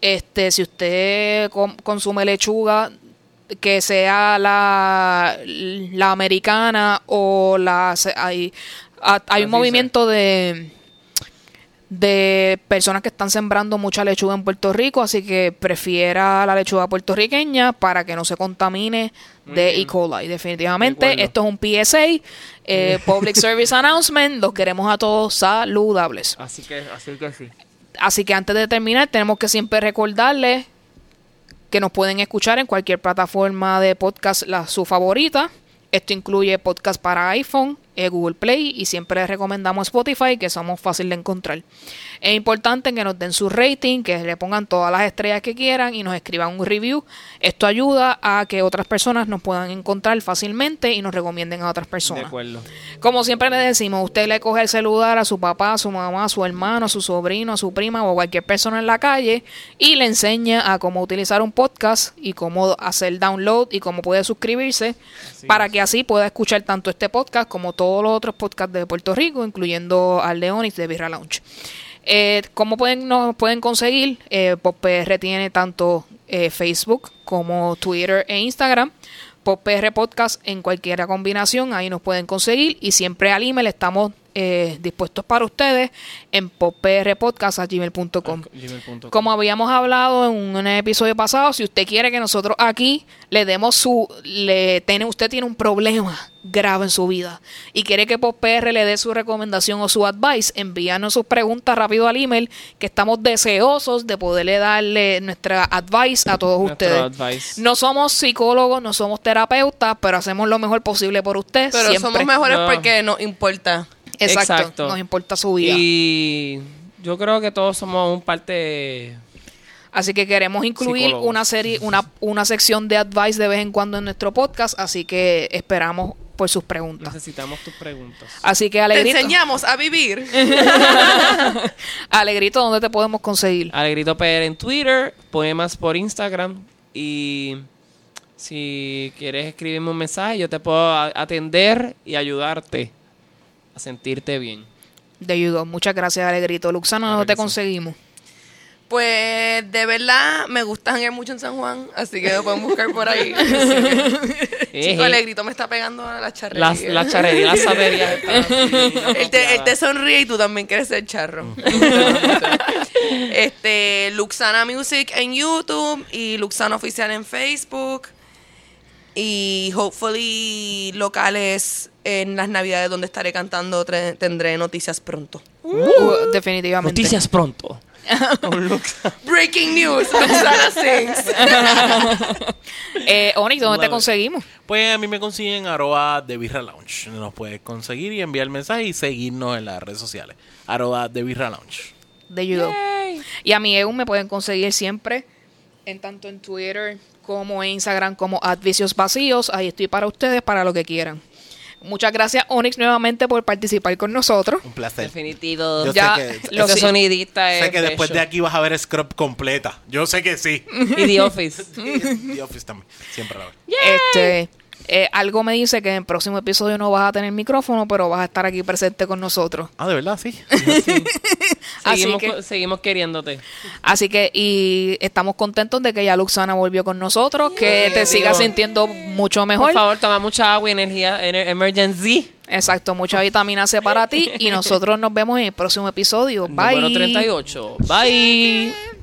[0.00, 1.50] Este, si usted
[1.82, 2.90] consume lechuga,
[3.60, 7.94] que sea la, la americana o la...
[8.16, 8.52] Hay,
[9.28, 10.70] hay un movimiento de
[11.92, 16.88] de personas que están sembrando mucha lechuga en Puerto Rico, así que prefiera la lechuga
[16.88, 19.12] puertorriqueña para que no se contamine
[19.44, 19.86] de E.
[19.86, 20.26] coli.
[20.26, 22.22] Definitivamente, De esto es un PSA,
[22.64, 26.34] eh, Public Service Announcement, los queremos a todos saludables.
[26.38, 27.50] Así que, así que sí.
[28.00, 30.64] Así que antes de terminar, tenemos que siempre recordarles
[31.68, 35.50] que nos pueden escuchar en cualquier plataforma de podcast, la, su favorita.
[35.90, 40.80] Esto incluye podcast para iPhone, eh, Google Play y siempre les recomendamos Spotify, que somos
[40.80, 41.62] fácil de encontrar.
[42.20, 45.94] Es importante que nos den su rating, que le pongan todas las estrellas que quieran
[45.94, 47.04] y nos escriban un review.
[47.40, 51.86] Esto ayuda a que otras personas nos puedan encontrar fácilmente y nos recomienden a otras
[51.86, 52.24] De personas.
[52.26, 52.60] acuerdo.
[53.00, 56.24] Como siempre le decimos, usted le coge el celular a su papá, a su mamá,
[56.24, 58.98] a su hermano, a su sobrino, a su prima o a cualquier persona en la
[58.98, 59.44] calle
[59.78, 64.24] y le enseña a cómo utilizar un podcast y cómo hacer download y cómo puede
[64.24, 64.94] suscribirse
[65.46, 69.12] para que así pueda escuchar tanto este podcast como todos los otros podcasts de Puerto
[69.12, 71.42] Rico, incluyendo al de Onyx de Birra Lounge.
[72.04, 74.20] Eh, ¿Cómo pueden, nos pueden conseguir?
[74.30, 78.92] Eh, PopR tiene tanto eh, Facebook como Twitter e Instagram.
[79.42, 82.78] PopR Podcast en cualquier combinación, ahí nos pueden conseguir.
[82.80, 85.90] Y siempre al email estamos eh, dispuestos para ustedes
[86.32, 88.42] en poprpodcast.gmail.com.
[88.52, 89.10] gmail.com.
[89.10, 93.74] Como habíamos hablado en un episodio pasado, si usted quiere que nosotros aquí le demos
[93.76, 94.08] su...
[94.24, 97.40] Le, tiene, usted tiene un problema grave en su vida
[97.72, 102.08] y quiere que PopR le dé su recomendación o su advice, envíanos sus preguntas rápido
[102.08, 102.50] al email
[102.80, 107.20] que estamos deseosos de poderle darle nuestra advice a todos Nuestro ustedes.
[107.20, 107.60] advice.
[107.60, 111.70] No somos psicólogos, no somos terapeutas, pero hacemos lo mejor posible por usted.
[111.70, 112.00] Pero siempre.
[112.00, 112.66] somos mejores No.
[112.66, 113.86] porque nos importa.
[114.24, 114.88] Exacto, Exacto.
[114.88, 115.74] Nos importa su vida.
[115.76, 116.60] Y
[117.02, 119.16] yo creo que todos somos un parte...
[119.90, 121.28] Así que queremos incluir Psicólogos.
[121.28, 125.04] una serie, una, una sección de advice de vez en cuando en nuestro podcast, así
[125.04, 127.12] que esperamos por sus preguntas.
[127.12, 128.28] Necesitamos tus preguntas.
[128.42, 130.26] Así que Te Alegrito, enseñamos a vivir.
[132.10, 133.70] Alegrito, ¿dónde te podemos conseguir?
[133.74, 137.58] Alegrito PR en Twitter, poemas por Instagram y
[138.36, 142.90] si quieres escribirme un mensaje yo te puedo atender y ayudarte
[143.74, 144.64] a sentirte bien.
[145.20, 145.64] De you go.
[145.64, 146.72] Muchas gracias, Alegrito.
[146.72, 147.94] Luxana, Claro ¿dónde te conseguimos?
[148.92, 152.92] Pues de verdad me gusta janguear mucho en San Juan, así que me pueden buscar
[152.92, 153.32] por ahí.
[154.72, 156.68] Chico, el grito me está pegando a la charrería.
[156.68, 158.18] Las, la charrería, las saberías.
[159.16, 161.46] él, te, él te sonríe y tú también quieres ser charro.
[163.32, 168.08] este, Luxana Music en YouTube y Luxana Oficial en Facebook.
[169.14, 175.42] Y hopefully locales en las navidades donde estaré cantando tendré noticias pronto.
[175.62, 177.00] Uh, definitivamente.
[177.00, 177.80] Noticias pronto.
[179.24, 181.34] Breaking news, Luxana sings.
[183.06, 184.44] Eh, Onyx, ¿dónde te conseguimos?
[184.66, 187.08] Pues a mí me consiguen arroba de Birra Lounge.
[187.10, 190.36] Nos puedes conseguir y enviar mensaje y seguirnos en las redes sociales.
[190.66, 191.94] Arroba de Birra Lounge.
[192.28, 192.72] De judo.
[193.42, 195.24] Y a mi EU me pueden conseguir siempre,
[195.84, 199.50] en tanto en Twitter como en Instagram, como Advicios Vacíos.
[199.52, 201.20] Ahí estoy para ustedes, para lo que quieran.
[201.84, 204.60] Muchas gracias, Onyx, nuevamente por participar con nosotros.
[204.64, 205.04] Un placer.
[205.06, 205.84] Definitivo.
[205.86, 206.80] Yo Ya, sé que, lo Ese sí.
[206.80, 209.80] sonidista sé que después de aquí vas a ver Scrub completa.
[209.88, 210.64] Yo sé que sí.
[210.96, 211.64] Y The Office.
[211.74, 212.86] The Office también.
[213.12, 213.54] Siempre la veo.
[214.12, 214.48] Este,
[214.88, 218.08] eh, algo me dice que en el próximo episodio no vas a tener micrófono, pero
[218.08, 219.68] vas a estar aquí presente con nosotros.
[219.78, 220.38] Ah, de verdad, sí.
[221.84, 223.38] Así seguimos, que- seguimos queriéndote.
[223.82, 228.38] Así que, y estamos contentos de que ya Luxana volvió con nosotros, que te sigas
[228.38, 229.66] sintiendo mucho mejor.
[229.68, 231.20] Por favor, toma mucha agua y energía.
[231.28, 232.30] ener- Emergency.
[232.48, 236.48] Exacto, mucha vitamina C para ti y nosotros nos vemos en el próximo episodio.
[236.48, 236.74] Bye.
[236.76, 237.76] Número 38.
[237.88, 239.01] Bye.